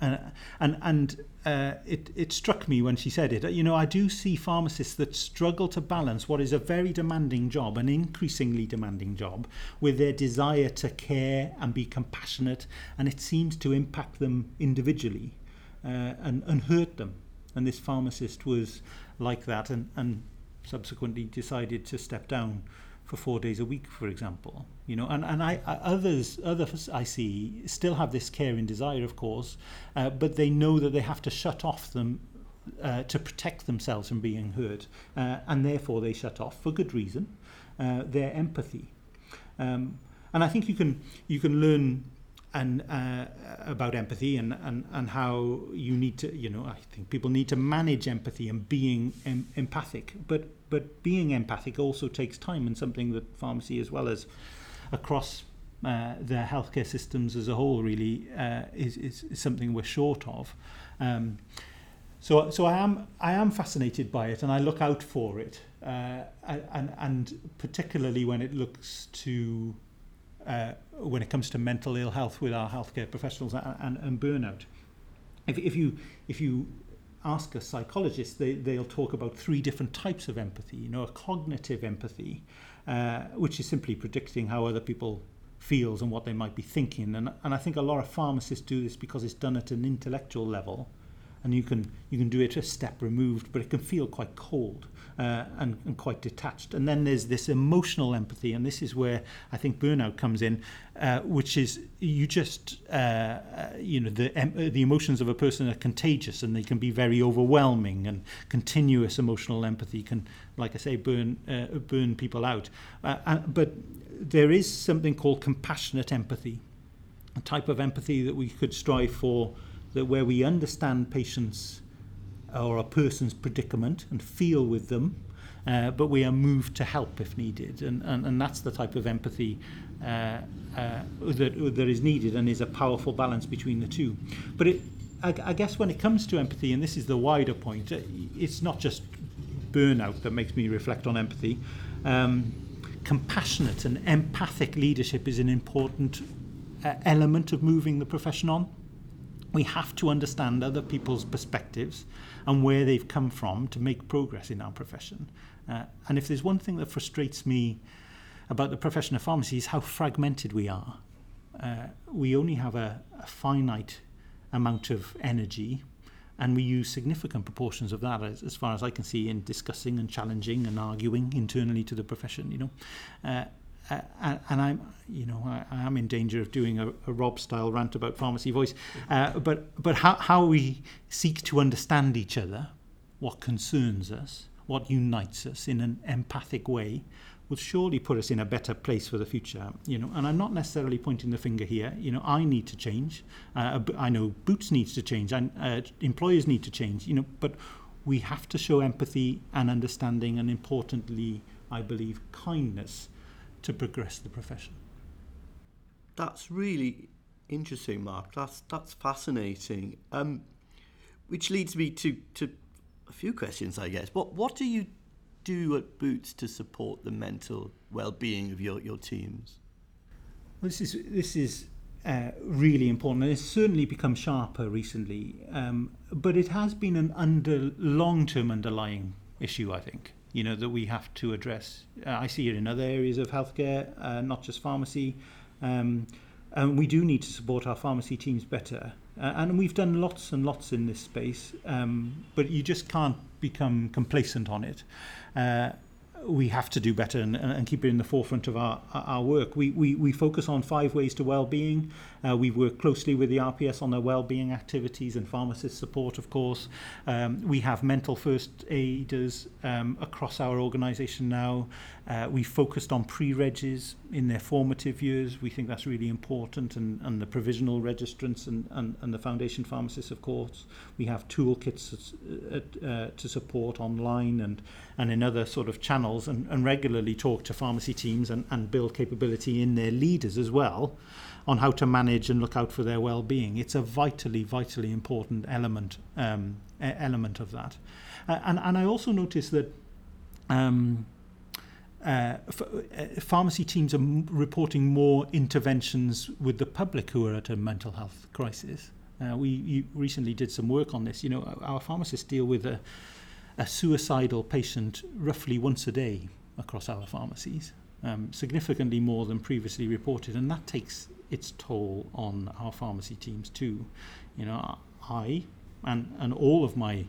Uh, 0.00 0.16
and 0.60 0.78
and 0.82 1.24
uh, 1.46 1.74
it, 1.86 2.10
it 2.16 2.32
struck 2.32 2.68
me 2.68 2.80
when 2.82 2.96
she 2.96 3.10
said 3.10 3.32
it. 3.32 3.50
You 3.50 3.62
know, 3.62 3.74
I 3.74 3.84
do 3.84 4.08
see 4.08 4.36
pharmacists 4.36 4.94
that 4.94 5.14
struggle 5.14 5.68
to 5.68 5.80
balance 5.80 6.28
what 6.28 6.40
is 6.40 6.52
a 6.52 6.58
very 6.58 6.92
demanding 6.92 7.50
job, 7.50 7.76
an 7.78 7.88
increasingly 7.88 8.66
demanding 8.66 9.16
job, 9.16 9.46
with 9.80 9.98
their 9.98 10.12
desire 10.12 10.70
to 10.70 10.90
care 10.90 11.54
and 11.60 11.74
be 11.74 11.84
compassionate, 11.84 12.66
and 12.96 13.08
it 13.08 13.20
seems 13.20 13.56
to 13.56 13.72
impact 13.72 14.18
them 14.18 14.50
individually 14.58 15.34
uh, 15.84 16.14
and, 16.20 16.42
and 16.46 16.64
hurt 16.64 16.96
them. 16.96 17.14
And 17.54 17.66
this 17.66 17.78
pharmacist 17.78 18.46
was 18.46 18.82
like 19.18 19.44
that 19.44 19.70
and, 19.70 19.90
and 19.96 20.22
subsequently 20.64 21.24
decided 21.24 21.84
to 21.86 21.98
step 21.98 22.26
down 22.26 22.62
for 23.14 23.22
four 23.22 23.40
days 23.40 23.60
a 23.60 23.64
week, 23.64 23.86
for 23.86 24.08
example. 24.08 24.66
You 24.86 24.96
know, 24.96 25.06
and, 25.08 25.24
and 25.24 25.42
I, 25.42 25.60
I 25.66 25.74
others 25.74 26.38
others 26.44 26.88
I 26.88 27.04
see 27.04 27.62
still 27.66 27.94
have 27.94 28.12
this 28.12 28.28
care 28.28 28.54
and 28.54 28.66
desire, 28.66 29.04
of 29.04 29.16
course, 29.16 29.56
uh, 29.96 30.10
but 30.10 30.36
they 30.36 30.50
know 30.50 30.78
that 30.80 30.92
they 30.92 31.00
have 31.00 31.22
to 31.22 31.30
shut 31.30 31.64
off 31.64 31.92
them 31.92 32.20
uh, 32.82 33.04
to 33.04 33.18
protect 33.18 33.66
themselves 33.66 34.08
from 34.08 34.20
being 34.20 34.52
hurt, 34.52 34.86
uh, 35.16 35.38
and 35.46 35.64
therefore 35.64 36.00
they 36.00 36.12
shut 36.12 36.40
off 36.40 36.60
for 36.60 36.72
good 36.72 36.92
reason 36.92 37.28
uh, 37.78 38.02
their 38.04 38.32
empathy. 38.32 38.88
Um, 39.58 39.98
and 40.32 40.42
I 40.42 40.48
think 40.48 40.68
you 40.68 40.74
can 40.74 41.00
you 41.28 41.40
can 41.40 41.60
learn 41.60 42.04
and 42.54 42.84
uh, 42.88 43.26
about 43.66 43.96
empathy 43.96 44.36
and, 44.36 44.56
and, 44.62 44.84
and 44.92 45.10
how 45.10 45.60
you 45.72 45.96
need 45.96 46.16
to, 46.18 46.34
you 46.34 46.48
know, 46.48 46.64
I 46.64 46.76
think 46.92 47.10
people 47.10 47.28
need 47.28 47.48
to 47.48 47.56
manage 47.56 48.06
empathy 48.06 48.48
and 48.48 48.66
being 48.68 49.12
em- 49.26 49.48
empathic. 49.56 50.14
But 50.28 50.46
but 50.70 51.02
being 51.02 51.30
empathic 51.32 51.78
also 51.78 52.08
takes 52.08 52.38
time 52.38 52.66
and 52.66 52.76
something 52.78 53.12
that 53.12 53.36
pharmacy 53.38 53.78
as 53.80 53.90
well 53.90 54.08
as 54.08 54.26
across 54.92 55.44
uh, 55.84 56.14
the 56.20 56.36
healthcare 56.36 56.86
systems 56.86 57.36
as 57.36 57.48
a 57.48 57.54
whole 57.54 57.82
really 57.82 58.26
uh, 58.36 58.62
is, 58.74 58.96
is, 58.96 59.24
is 59.24 59.40
something 59.40 59.74
we're 59.74 59.82
short 59.82 60.26
of. 60.26 60.54
Um, 60.98 61.38
so 62.20 62.50
so 62.50 62.64
I 62.66 62.78
am 62.78 63.08
I 63.20 63.32
am 63.32 63.50
fascinated 63.50 64.10
by 64.10 64.28
it 64.28 64.42
and 64.42 64.50
I 64.50 64.58
look 64.58 64.80
out 64.80 65.02
for 65.02 65.40
it. 65.40 65.60
Uh, 65.84 66.22
and 66.46 66.92
and 66.98 67.50
particularly 67.58 68.24
when 68.24 68.40
it 68.40 68.54
looks 68.54 69.08
to 69.12 69.74
uh, 70.46 70.72
when 70.98 71.22
it 71.22 71.30
comes 71.30 71.50
to 71.50 71.58
mental 71.58 71.96
ill 71.96 72.10
health 72.10 72.40
with 72.40 72.52
our 72.52 72.70
healthcare 72.70 73.10
professionals 73.10 73.54
and, 73.54 73.76
and, 73.80 73.96
and 73.98 74.20
burnout. 74.20 74.62
If, 75.46 75.58
if 75.58 75.76
you 75.76 75.96
if 76.28 76.40
you 76.40 76.66
ask 77.24 77.54
a 77.54 77.60
psychologist, 77.60 78.38
they, 78.38 78.54
they'll 78.54 78.84
talk 78.84 79.12
about 79.12 79.34
three 79.36 79.62
different 79.62 79.92
types 79.92 80.28
of 80.28 80.36
empathy. 80.36 80.76
You 80.76 80.88
know, 80.88 81.02
a 81.02 81.10
cognitive 81.12 81.82
empathy, 81.82 82.42
uh, 82.86 83.22
which 83.34 83.58
is 83.60 83.66
simply 83.66 83.94
predicting 83.94 84.46
how 84.46 84.66
other 84.66 84.80
people 84.80 85.22
feels 85.58 86.02
and 86.02 86.10
what 86.10 86.26
they 86.26 86.34
might 86.34 86.54
be 86.54 86.62
thinking. 86.62 87.14
And, 87.14 87.30
and 87.42 87.54
I 87.54 87.56
think 87.56 87.76
a 87.76 87.82
lot 87.82 87.98
of 87.98 88.08
pharmacists 88.08 88.64
do 88.64 88.82
this 88.82 88.96
because 88.96 89.24
it's 89.24 89.34
done 89.34 89.56
at 89.56 89.70
an 89.70 89.84
intellectual 89.84 90.46
level 90.46 90.90
and 91.44 91.54
you 91.54 91.62
can 91.62 91.90
you 92.10 92.18
can 92.18 92.28
do 92.28 92.40
it 92.40 92.56
a 92.56 92.62
step 92.62 93.00
removed, 93.00 93.52
but 93.52 93.62
it 93.62 93.70
can 93.70 93.78
feel 93.78 94.06
quite 94.06 94.34
cold 94.34 94.86
uh, 95.18 95.44
and, 95.58 95.76
and 95.84 95.96
quite 95.96 96.20
detached. 96.20 96.74
And 96.74 96.88
then 96.88 97.04
there's 97.04 97.26
this 97.26 97.48
emotional 97.48 98.14
empathy, 98.14 98.52
and 98.52 98.64
this 98.64 98.82
is 98.82 98.94
where 98.94 99.22
I 99.52 99.56
think 99.56 99.78
burnout 99.78 100.16
comes 100.16 100.42
in, 100.42 100.62
uh, 100.98 101.20
which 101.20 101.56
is 101.56 101.80
you 102.00 102.26
just 102.26 102.78
uh, 102.90 102.94
uh 102.94 103.70
you 103.78 104.00
know 104.00 104.10
the 104.10 104.30
the 104.70 104.82
emotions 104.82 105.20
of 105.20 105.28
a 105.28 105.34
person 105.34 105.68
are 105.68 105.74
contagious 105.74 106.42
and 106.42 106.56
they 106.56 106.62
can 106.62 106.78
be 106.78 106.90
very 106.90 107.22
overwhelming, 107.22 108.06
and 108.06 108.22
continuous 108.48 109.18
emotional 109.18 109.64
empathy 109.64 110.02
can, 110.02 110.26
like 110.56 110.74
I 110.74 110.78
say, 110.78 110.96
burn 110.96 111.36
uh, 111.46 111.78
burn 111.78 112.16
people 112.16 112.44
out. 112.44 112.70
But 113.02 113.74
there 114.18 114.50
is 114.50 114.72
something 114.72 115.14
called 115.14 115.40
compassionate 115.40 116.10
empathy, 116.10 116.60
a 117.36 117.40
type 117.40 117.68
of 117.68 117.80
empathy 117.80 118.24
that 118.24 118.34
we 118.34 118.48
could 118.48 118.72
strive 118.72 119.12
for 119.12 119.54
that 119.94 120.04
where 120.04 120.24
we 120.24 120.44
understand 120.44 121.10
patients 121.10 121.80
or 122.54 122.76
a 122.76 122.84
person's 122.84 123.34
predicament 123.34 124.04
and 124.10 124.22
feel 124.22 124.66
with 124.66 124.88
them, 124.88 125.16
uh, 125.66 125.90
but 125.90 126.08
we 126.08 126.24
are 126.24 126.32
moved 126.32 126.76
to 126.76 126.84
help 126.84 127.20
if 127.20 127.36
needed. 127.38 127.82
And, 127.82 128.02
and, 128.02 128.26
and 128.26 128.40
that's 128.40 128.60
the 128.60 128.70
type 128.70 128.96
of 128.96 129.06
empathy 129.06 129.58
uh, 130.04 130.38
uh, 130.76 131.02
that, 131.20 131.74
that 131.74 131.88
is 131.88 132.00
needed 132.02 132.36
and 132.36 132.48
is 132.48 132.60
a 132.60 132.66
powerful 132.66 133.12
balance 133.12 133.46
between 133.46 133.80
the 133.80 133.86
two. 133.86 134.16
But 134.56 134.66
it, 134.66 134.80
I, 135.22 135.34
I 135.42 135.52
guess 135.52 135.78
when 135.78 135.90
it 135.90 135.98
comes 135.98 136.26
to 136.28 136.38
empathy, 136.38 136.72
and 136.72 136.82
this 136.82 136.96
is 136.96 137.06
the 137.06 137.16
wider 137.16 137.54
point, 137.54 137.90
uh, 137.92 137.98
it's 138.36 138.62
not 138.62 138.78
just 138.78 139.02
burnout 139.72 140.22
that 140.22 140.32
makes 140.32 140.54
me 140.54 140.68
reflect 140.68 141.06
on 141.06 141.16
empathy. 141.16 141.58
Um, 142.04 142.52
compassionate 143.04 143.84
and 143.84 144.06
empathic 144.06 144.76
leadership 144.76 145.28
is 145.28 145.38
an 145.38 145.48
important 145.48 146.22
uh, 146.84 146.94
element 147.04 147.52
of 147.52 147.62
moving 147.62 147.98
the 147.98 148.06
profession 148.06 148.48
on 148.48 148.68
we 149.54 149.62
have 149.62 149.94
to 149.96 150.10
understand 150.10 150.62
other 150.62 150.82
people's 150.82 151.24
perspectives 151.24 152.04
and 152.46 152.62
where 152.62 152.84
they've 152.84 153.08
come 153.08 153.30
from 153.30 153.68
to 153.68 153.78
make 153.78 154.06
progress 154.08 154.50
in 154.50 154.60
our 154.60 154.72
profession. 154.72 155.30
Uh, 155.68 155.84
and 156.08 156.18
if 156.18 156.28
there's 156.28 156.44
one 156.44 156.58
thing 156.58 156.76
that 156.76 156.90
frustrates 156.90 157.46
me 157.46 157.80
about 158.50 158.70
the 158.70 158.76
profession 158.76 159.16
of 159.16 159.22
pharmacy 159.22 159.56
is 159.56 159.66
how 159.66 159.80
fragmented 159.80 160.52
we 160.52 160.68
are. 160.68 160.98
Uh, 161.58 161.86
we 162.12 162.36
only 162.36 162.54
have 162.54 162.74
a, 162.74 163.00
a 163.18 163.26
finite 163.26 164.00
amount 164.52 164.90
of 164.90 165.16
energy 165.20 165.82
and 166.38 166.56
we 166.56 166.62
use 166.62 166.90
significant 166.90 167.44
proportions 167.44 167.92
of 167.92 168.00
that 168.00 168.22
as, 168.22 168.42
as 168.42 168.56
far 168.56 168.74
as 168.74 168.82
I 168.82 168.90
can 168.90 169.04
see 169.04 169.28
in 169.28 169.44
discussing 169.44 169.98
and 169.98 170.10
challenging 170.10 170.66
and 170.66 170.78
arguing 170.78 171.32
internally 171.34 171.84
to 171.84 171.94
the 171.94 172.02
profession 172.02 172.50
you 172.50 172.58
know 172.58 172.70
uh, 173.24 173.44
and 173.90 174.40
I'm, 174.60 174.80
you 175.08 175.26
know, 175.26 175.42
I, 175.44 175.64
I, 175.70 175.82
am 175.82 175.96
in 175.96 176.06
danger 176.06 176.40
of 176.40 176.50
doing 176.50 176.78
a, 176.78 176.88
a 177.06 177.12
Rob-style 177.12 177.70
rant 177.70 177.94
about 177.94 178.16
pharmacy 178.16 178.50
voice. 178.50 178.74
Uh, 179.10 179.38
but 179.38 179.82
but 179.82 179.96
how, 179.96 180.14
how 180.14 180.44
we 180.46 180.82
seek 181.08 181.42
to 181.42 181.60
understand 181.60 182.16
each 182.16 182.38
other, 182.38 182.68
what 183.20 183.40
concerns 183.40 184.10
us, 184.10 184.48
what 184.66 184.90
unites 184.90 185.44
us 185.46 185.68
in 185.68 185.80
an 185.80 186.00
empathic 186.06 186.66
way, 186.66 187.04
will 187.48 187.56
surely 187.56 187.98
put 187.98 188.16
us 188.16 188.30
in 188.30 188.40
a 188.40 188.44
better 188.44 188.72
place 188.72 189.06
for 189.06 189.18
the 189.18 189.26
future. 189.26 189.70
You 189.86 189.98
know, 189.98 190.10
and 190.14 190.26
I'm 190.26 190.38
not 190.38 190.52
necessarily 190.52 190.96
pointing 190.96 191.30
the 191.30 191.38
finger 191.38 191.64
here. 191.64 191.94
You 191.98 192.12
know, 192.12 192.22
I 192.24 192.44
need 192.44 192.66
to 192.68 192.76
change. 192.76 193.22
Uh, 193.54 193.80
I 193.98 194.08
know 194.08 194.34
Boots 194.46 194.70
needs 194.70 194.94
to 194.94 195.02
change, 195.02 195.32
and 195.32 195.50
uh, 195.60 195.82
employers 196.00 196.46
need 196.46 196.62
to 196.62 196.70
change. 196.70 197.06
You 197.06 197.14
know, 197.14 197.26
but 197.40 197.54
we 198.06 198.20
have 198.20 198.48
to 198.50 198.58
show 198.58 198.80
empathy 198.80 199.42
and 199.52 199.70
understanding, 199.70 200.38
and 200.38 200.50
importantly, 200.50 201.42
I 201.70 201.82
believe, 201.82 202.20
kindness 202.32 203.08
to 203.64 203.72
progress 203.72 204.18
the 204.18 204.28
profession. 204.28 204.74
That's 206.16 206.50
really 206.50 207.08
interesting, 207.48 208.04
Mark. 208.04 208.34
That's 208.34 208.62
that's 208.68 208.94
fascinating. 208.94 209.96
Um, 210.12 210.42
which 211.28 211.50
leads 211.50 211.74
me 211.74 211.88
to, 211.90 212.16
to 212.34 212.50
a 213.08 213.12
few 213.12 213.32
questions, 213.32 213.78
I 213.78 213.88
guess. 213.88 214.08
What 214.12 214.34
what 214.34 214.54
do 214.54 214.64
you 214.64 214.86
do 215.42 215.76
at 215.76 215.98
Boots 215.98 216.32
to 216.34 216.46
support 216.46 217.04
the 217.04 217.10
mental 217.10 217.70
well-being 217.90 218.52
of 218.52 218.60
your, 218.60 218.80
your 218.80 218.96
teams? 218.96 219.58
Well, 220.60 220.68
this 220.68 220.80
is 220.80 220.96
this 221.06 221.34
is 221.34 221.66
uh, 222.04 222.32
really 222.42 222.88
important, 222.88 223.24
and 223.24 223.32
it's 223.32 223.42
certainly 223.42 223.86
become 223.86 224.14
sharper 224.14 224.68
recently. 224.68 225.40
Um, 225.50 225.96
but 226.12 226.36
it 226.36 226.48
has 226.48 226.74
been 226.74 226.96
an 226.96 227.12
under 227.16 227.72
long-term 227.78 228.50
underlying 228.50 229.14
issue, 229.40 229.72
I 229.72 229.80
think 229.80 230.12
you 230.34 230.42
know, 230.42 230.56
that 230.56 230.68
we 230.68 230.84
have 230.86 231.14
to 231.14 231.32
address. 231.32 231.84
Uh, 232.04 232.10
I 232.10 232.26
see 232.26 232.48
it 232.48 232.56
in 232.56 232.66
other 232.66 232.82
areas 232.82 233.18
of 233.18 233.28
healthcare, 233.28 233.88
uh, 234.00 234.20
not 234.20 234.42
just 234.42 234.60
pharmacy. 234.60 235.14
Um, 235.62 236.08
and 236.52 236.76
we 236.76 236.86
do 236.86 237.04
need 237.04 237.22
to 237.22 237.32
support 237.32 237.66
our 237.66 237.76
pharmacy 237.76 238.16
teams 238.16 238.44
better. 238.44 238.92
Uh, 239.18 239.32
and 239.36 239.56
we've 239.56 239.74
done 239.74 240.00
lots 240.00 240.32
and 240.32 240.44
lots 240.44 240.72
in 240.72 240.86
this 240.86 240.98
space, 240.98 241.52
um, 241.64 242.24
but 242.34 242.50
you 242.50 242.64
just 242.64 242.88
can't 242.88 243.16
become 243.40 243.88
complacent 243.90 244.48
on 244.50 244.64
it. 244.64 244.82
Uh, 245.36 245.70
we 246.26 246.48
have 246.48 246.68
to 246.70 246.80
do 246.80 246.92
better 246.92 247.20
and, 247.20 247.36
and 247.36 247.66
keep 247.66 247.84
it 247.84 247.88
in 247.88 247.98
the 247.98 248.04
forefront 248.04 248.48
of 248.48 248.56
our, 248.56 248.80
our 248.92 249.22
work. 249.22 249.54
We, 249.54 249.70
we, 249.70 249.94
we 249.94 250.10
focus 250.10 250.48
on 250.48 250.62
five 250.62 250.94
ways 250.94 251.14
to 251.14 251.24
well-being. 251.24 251.92
Uh, 252.26 252.36
we 252.36 252.50
work 252.50 252.78
closely 252.78 253.14
with 253.14 253.28
the 253.28 253.36
RPS 253.36 253.82
on 253.82 253.90
their 253.90 254.00
well-being 254.00 254.52
activities 254.52 255.16
and 255.16 255.28
pharmacist 255.28 255.78
support, 255.78 256.16
of 256.18 256.30
course. 256.30 256.68
Um, 257.06 257.40
we 257.42 257.60
have 257.60 257.82
mental 257.82 258.16
first 258.16 258.64
aiders 258.70 259.48
um, 259.62 259.98
across 260.00 260.40
our 260.40 260.58
organisation 260.58 261.28
now. 261.28 261.66
Uh, 262.06 262.28
we 262.30 262.42
focused 262.42 262.92
on 262.92 263.04
pre-regs 263.04 263.94
in 264.12 264.28
their 264.28 264.38
formative 264.38 265.00
years. 265.00 265.40
We 265.40 265.50
think 265.50 265.68
that's 265.68 265.86
really 265.86 266.08
important, 266.08 266.76
and, 266.76 267.00
and 267.02 267.20
the 267.20 267.26
provisional 267.26 267.80
registrants 267.80 268.46
and, 268.46 268.66
and, 268.70 268.94
and 269.00 269.12
the 269.12 269.18
foundation 269.18 269.64
pharmacists, 269.64 270.10
of 270.10 270.20
course. 270.20 270.64
We 270.98 271.06
have 271.06 271.26
toolkits 271.28 272.14
uh, 272.52 272.86
uh, 272.86 273.10
to 273.16 273.28
support 273.28 273.80
online 273.80 274.40
and, 274.40 274.62
and 274.98 275.10
in 275.10 275.22
other 275.22 275.46
sort 275.46 275.68
of 275.68 275.80
channels, 275.80 276.28
and, 276.28 276.46
and 276.48 276.64
regularly 276.64 277.14
talk 277.14 277.42
to 277.44 277.54
pharmacy 277.54 277.94
teams 277.94 278.30
and, 278.30 278.44
and 278.50 278.70
build 278.70 278.94
capability 278.94 279.62
in 279.62 279.74
their 279.74 279.90
leaders 279.90 280.38
as 280.38 280.50
well. 280.50 280.96
On 281.46 281.58
how 281.58 281.70
to 281.70 281.86
manage 281.86 282.30
and 282.30 282.40
look 282.40 282.56
out 282.56 282.72
for 282.72 282.82
their 282.82 283.00
well-being. 283.00 283.58
It's 283.58 283.74
a 283.74 283.82
vitally, 283.82 284.44
vitally 284.44 284.92
important 284.92 285.44
element 285.48 285.98
um, 286.16 286.56
element 286.80 287.40
of 287.40 287.50
that. 287.50 287.76
Uh, 288.28 288.40
and, 288.44 288.58
and 288.58 288.78
I 288.78 288.84
also 288.84 289.12
noticed 289.12 289.50
that 289.50 289.72
um, 290.48 291.06
uh, 292.04 292.36
uh, 292.60 293.06
pharmacy 293.20 293.64
teams 293.64 293.94
are 293.94 293.98
m- 293.98 294.26
reporting 294.30 294.86
more 294.86 295.26
interventions 295.32 296.30
with 296.40 296.58
the 296.58 296.66
public 296.66 297.10
who 297.10 297.26
are 297.26 297.34
at 297.34 297.48
a 297.48 297.56
mental 297.56 297.92
health 297.92 298.26
crisis. 298.32 298.90
Uh, 299.20 299.36
we 299.36 299.86
recently 299.94 300.34
did 300.34 300.50
some 300.50 300.68
work 300.68 300.92
on 300.92 301.04
this. 301.04 301.22
You 301.22 301.30
know, 301.30 301.58
our 301.62 301.80
pharmacists 301.80 302.26
deal 302.26 302.44
with 302.44 302.66
a, 302.66 302.78
a 303.56 303.66
suicidal 303.66 304.42
patient 304.42 305.02
roughly 305.16 305.58
once 305.58 305.86
a 305.86 305.92
day 305.92 306.28
across 306.58 306.88
our 306.88 307.06
pharmacies, 307.06 307.72
um, 308.02 308.32
significantly 308.32 309.00
more 309.00 309.24
than 309.24 309.38
previously 309.38 309.86
reported, 309.88 310.36
and 310.36 310.50
that 310.50 310.66
takes 310.66 311.08
its 311.34 311.52
toll 311.58 312.10
on 312.14 312.34
our 312.58 312.72
pharmacy 312.72 313.16
teams 313.16 313.50
too. 313.50 313.76
You 314.38 314.46
know, 314.46 314.78
I 315.08 315.44
and 315.82 316.00
and 316.18 316.32
all 316.32 316.64
of 316.64 316.76
my 316.76 317.04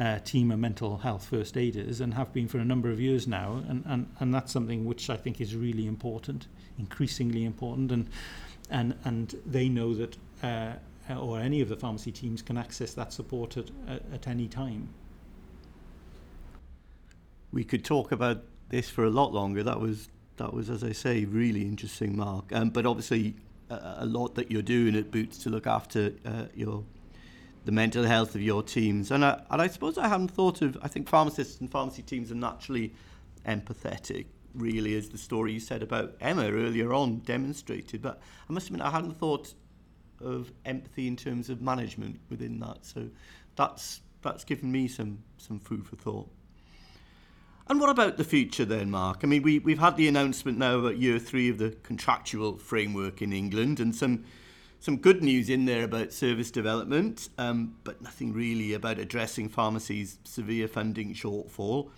uh, 0.00 0.18
team 0.20 0.50
of 0.50 0.58
mental 0.58 0.98
health 0.98 1.26
first 1.26 1.56
aiders 1.56 2.00
and 2.00 2.14
have 2.14 2.32
been 2.32 2.48
for 2.48 2.58
a 2.58 2.64
number 2.64 2.90
of 2.90 3.00
years 3.00 3.26
now. 3.28 3.62
And, 3.68 3.84
and, 3.86 4.08
and 4.20 4.34
that's 4.34 4.52
something 4.52 4.84
which 4.84 5.08
I 5.08 5.16
think 5.16 5.40
is 5.40 5.54
really 5.54 5.86
important, 5.86 6.46
increasingly 6.78 7.44
important. 7.44 7.92
And, 7.92 8.10
and, 8.70 8.94
and 9.04 9.34
they 9.46 9.68
know 9.68 9.94
that, 9.94 10.16
uh, 10.42 10.72
or 11.16 11.38
any 11.38 11.60
of 11.60 11.68
the 11.68 11.76
pharmacy 11.76 12.10
teams 12.10 12.42
can 12.42 12.56
access 12.56 12.94
that 12.94 13.12
support 13.12 13.56
at, 13.56 13.70
at, 13.86 14.02
at 14.12 14.26
any 14.26 14.48
time. 14.48 14.88
We 17.52 17.62
could 17.62 17.84
talk 17.84 18.10
about 18.10 18.42
this 18.70 18.90
for 18.90 19.04
a 19.04 19.10
lot 19.10 19.32
longer. 19.32 19.62
That 19.62 19.78
was, 19.78 20.08
that 20.38 20.52
was 20.52 20.70
as 20.70 20.82
I 20.82 20.90
say, 20.90 21.24
really 21.24 21.62
interesting, 21.62 22.16
Mark. 22.16 22.52
Um, 22.52 22.70
but 22.70 22.84
obviously, 22.84 23.36
a, 23.70 24.06
lot 24.06 24.34
that 24.34 24.50
you're 24.50 24.62
doing 24.62 24.96
at 24.96 25.10
Boots 25.10 25.38
to 25.38 25.50
look 25.50 25.66
after 25.66 26.12
uh, 26.24 26.44
your 26.54 26.84
the 27.64 27.72
mental 27.72 28.04
health 28.04 28.34
of 28.34 28.42
your 28.42 28.62
teams. 28.62 29.10
And 29.10 29.24
I, 29.24 29.42
and 29.50 29.60
I 29.62 29.68
suppose 29.68 29.96
I 29.96 30.08
hadn't 30.08 30.30
thought 30.30 30.60
of, 30.62 30.76
I 30.82 30.88
think 30.88 31.08
pharmacists 31.08 31.60
and 31.60 31.70
pharmacy 31.70 32.02
teams 32.02 32.30
are 32.30 32.36
naturally 32.36 32.92
empathetic, 33.46 34.26
really, 34.54 34.94
as 34.96 35.08
the 35.08 35.18
story 35.18 35.52
you 35.52 35.60
said 35.60 35.82
about 35.82 36.14
Emma 36.20 36.50
earlier 36.50 36.92
on 36.92 37.20
demonstrated. 37.20 38.02
But 38.02 38.20
I 38.48 38.52
must 38.52 38.66
admit, 38.66 38.82
I 38.82 38.90
hadn't 38.90 39.18
thought 39.18 39.54
of 40.20 40.52
empathy 40.64 41.06
in 41.06 41.16
terms 41.16 41.48
of 41.48 41.62
management 41.62 42.20
within 42.28 42.60
that. 42.60 42.84
So 42.84 43.08
that's, 43.56 44.00
that's 44.22 44.44
given 44.44 44.70
me 44.70 44.86
some, 44.86 45.22
some 45.38 45.58
food 45.58 45.86
for 45.86 45.96
thought. 45.96 46.28
And 47.66 47.80
what 47.80 47.88
about 47.88 48.18
the 48.18 48.24
future 48.24 48.66
then, 48.66 48.90
Mark? 48.90 49.20
I 49.22 49.26
mean, 49.26 49.42
we, 49.42 49.58
we've 49.58 49.78
had 49.78 49.96
the 49.96 50.06
announcement 50.06 50.58
now 50.58 50.78
about 50.78 50.98
year 50.98 51.18
three 51.18 51.48
of 51.48 51.56
the 51.56 51.70
contractual 51.82 52.58
framework 52.58 53.22
in 53.22 53.32
England 53.32 53.80
and 53.80 53.94
some 53.94 54.24
some 54.80 54.98
good 54.98 55.22
news 55.22 55.48
in 55.48 55.64
there 55.64 55.82
about 55.82 56.12
service 56.12 56.50
development, 56.50 57.30
um, 57.38 57.74
but 57.84 58.02
nothing 58.02 58.34
really 58.34 58.74
about 58.74 58.98
addressing 58.98 59.48
pharmacies' 59.48 60.18
severe 60.24 60.68
funding 60.68 61.14
shortfall. 61.14 61.90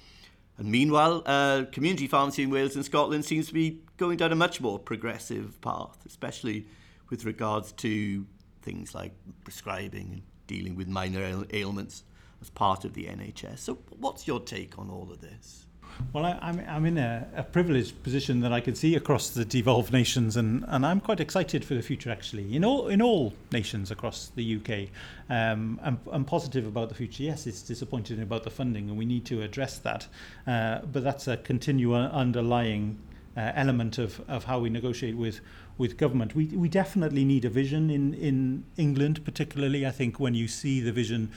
And 0.57 0.71
meanwhile, 0.71 1.25
uh, 1.27 1.65
community 1.73 2.07
pharmacy 2.07 2.45
in 2.45 2.51
Wales 2.51 2.77
and 2.77 2.85
Scotland 2.85 3.25
seems 3.25 3.49
to 3.49 3.55
be 3.55 3.81
going 3.97 4.19
down 4.19 4.31
a 4.31 4.37
much 4.37 4.61
more 4.61 4.79
progressive 4.79 5.61
path, 5.63 5.99
especially 6.07 6.69
with 7.11 7.25
regards 7.25 7.73
to 7.73 8.25
things 8.63 8.95
like 8.95 9.15
prescribing 9.43 10.13
and 10.13 10.23
dealing 10.47 10.77
with 10.77 10.87
minor 10.87 11.45
ailments 11.53 12.05
as 12.41 12.51
part 12.51 12.85
of 12.85 12.95
the 12.95 13.05
NHS. 13.05 13.59
So, 13.59 13.79
what's 13.99 14.27
your 14.27 14.41
take 14.41 14.79
on 14.79 14.91
all 14.91 15.09
of 15.11 15.21
this? 15.21 15.67
Well, 16.13 16.25
I, 16.25 16.55
am 16.67 16.85
in 16.85 16.99
a, 16.99 17.27
a, 17.35 17.43
privileged 17.43 18.03
position 18.03 18.41
that 18.41 18.53
I 18.53 18.61
can 18.61 18.75
see 18.75 18.97
across 18.97 19.31
the 19.31 19.45
devolved 19.45 19.93
nations, 19.93 20.37
and, 20.37 20.65
and 20.69 20.85
I'm 20.85 21.01
quite 21.01 21.21
excited 21.21 21.65
for 21.65 21.75
the 21.75 21.83
future. 21.83 22.11
Actually, 22.11 22.55
in 22.55 22.65
all 22.65 22.89
in 22.89 23.01
all 23.01 23.33
nations 23.51 23.91
across 23.91 24.31
the 24.35 24.57
UK, 24.57 24.91
um, 25.31 25.81
I'm, 25.83 25.99
I'm 26.13 26.25
positive 26.25 26.67
about 26.67 26.91
the 26.91 26.95
future. 26.95 27.23
Yes, 27.23 27.47
it's 27.47 27.63
disappointing 27.63 28.21
about 28.21 28.45
the 28.45 28.51
funding, 28.51 28.89
and 28.89 28.99
we 28.99 29.07
need 29.07 29.25
to 29.27 29.43
address 29.43 29.79
that. 29.79 30.07
Uh, 30.47 30.81
but 30.81 31.03
that's 31.03 31.29
a 31.29 31.39
continual 31.39 31.97
underlying 31.97 32.99
uh, 33.37 33.53
element 33.55 33.99
of, 33.99 34.21
of 34.29 34.45
how 34.45 34.59
we 34.59 34.71
negotiate 34.71 35.17
with 35.17 35.41
with 35.79 35.97
government. 35.97 36.35
We 36.35 36.47
we 36.47 36.69
definitely 36.69 37.25
need 37.25 37.45
a 37.45 37.51
vision 37.51 37.91
in 37.91 38.15
in 38.15 38.65
England, 38.77 39.25
particularly. 39.25 39.87
I 39.87 39.93
think 39.93 40.21
when 40.21 40.35
you 40.35 40.49
see 40.49 40.81
the 40.81 40.93
vision 40.93 41.31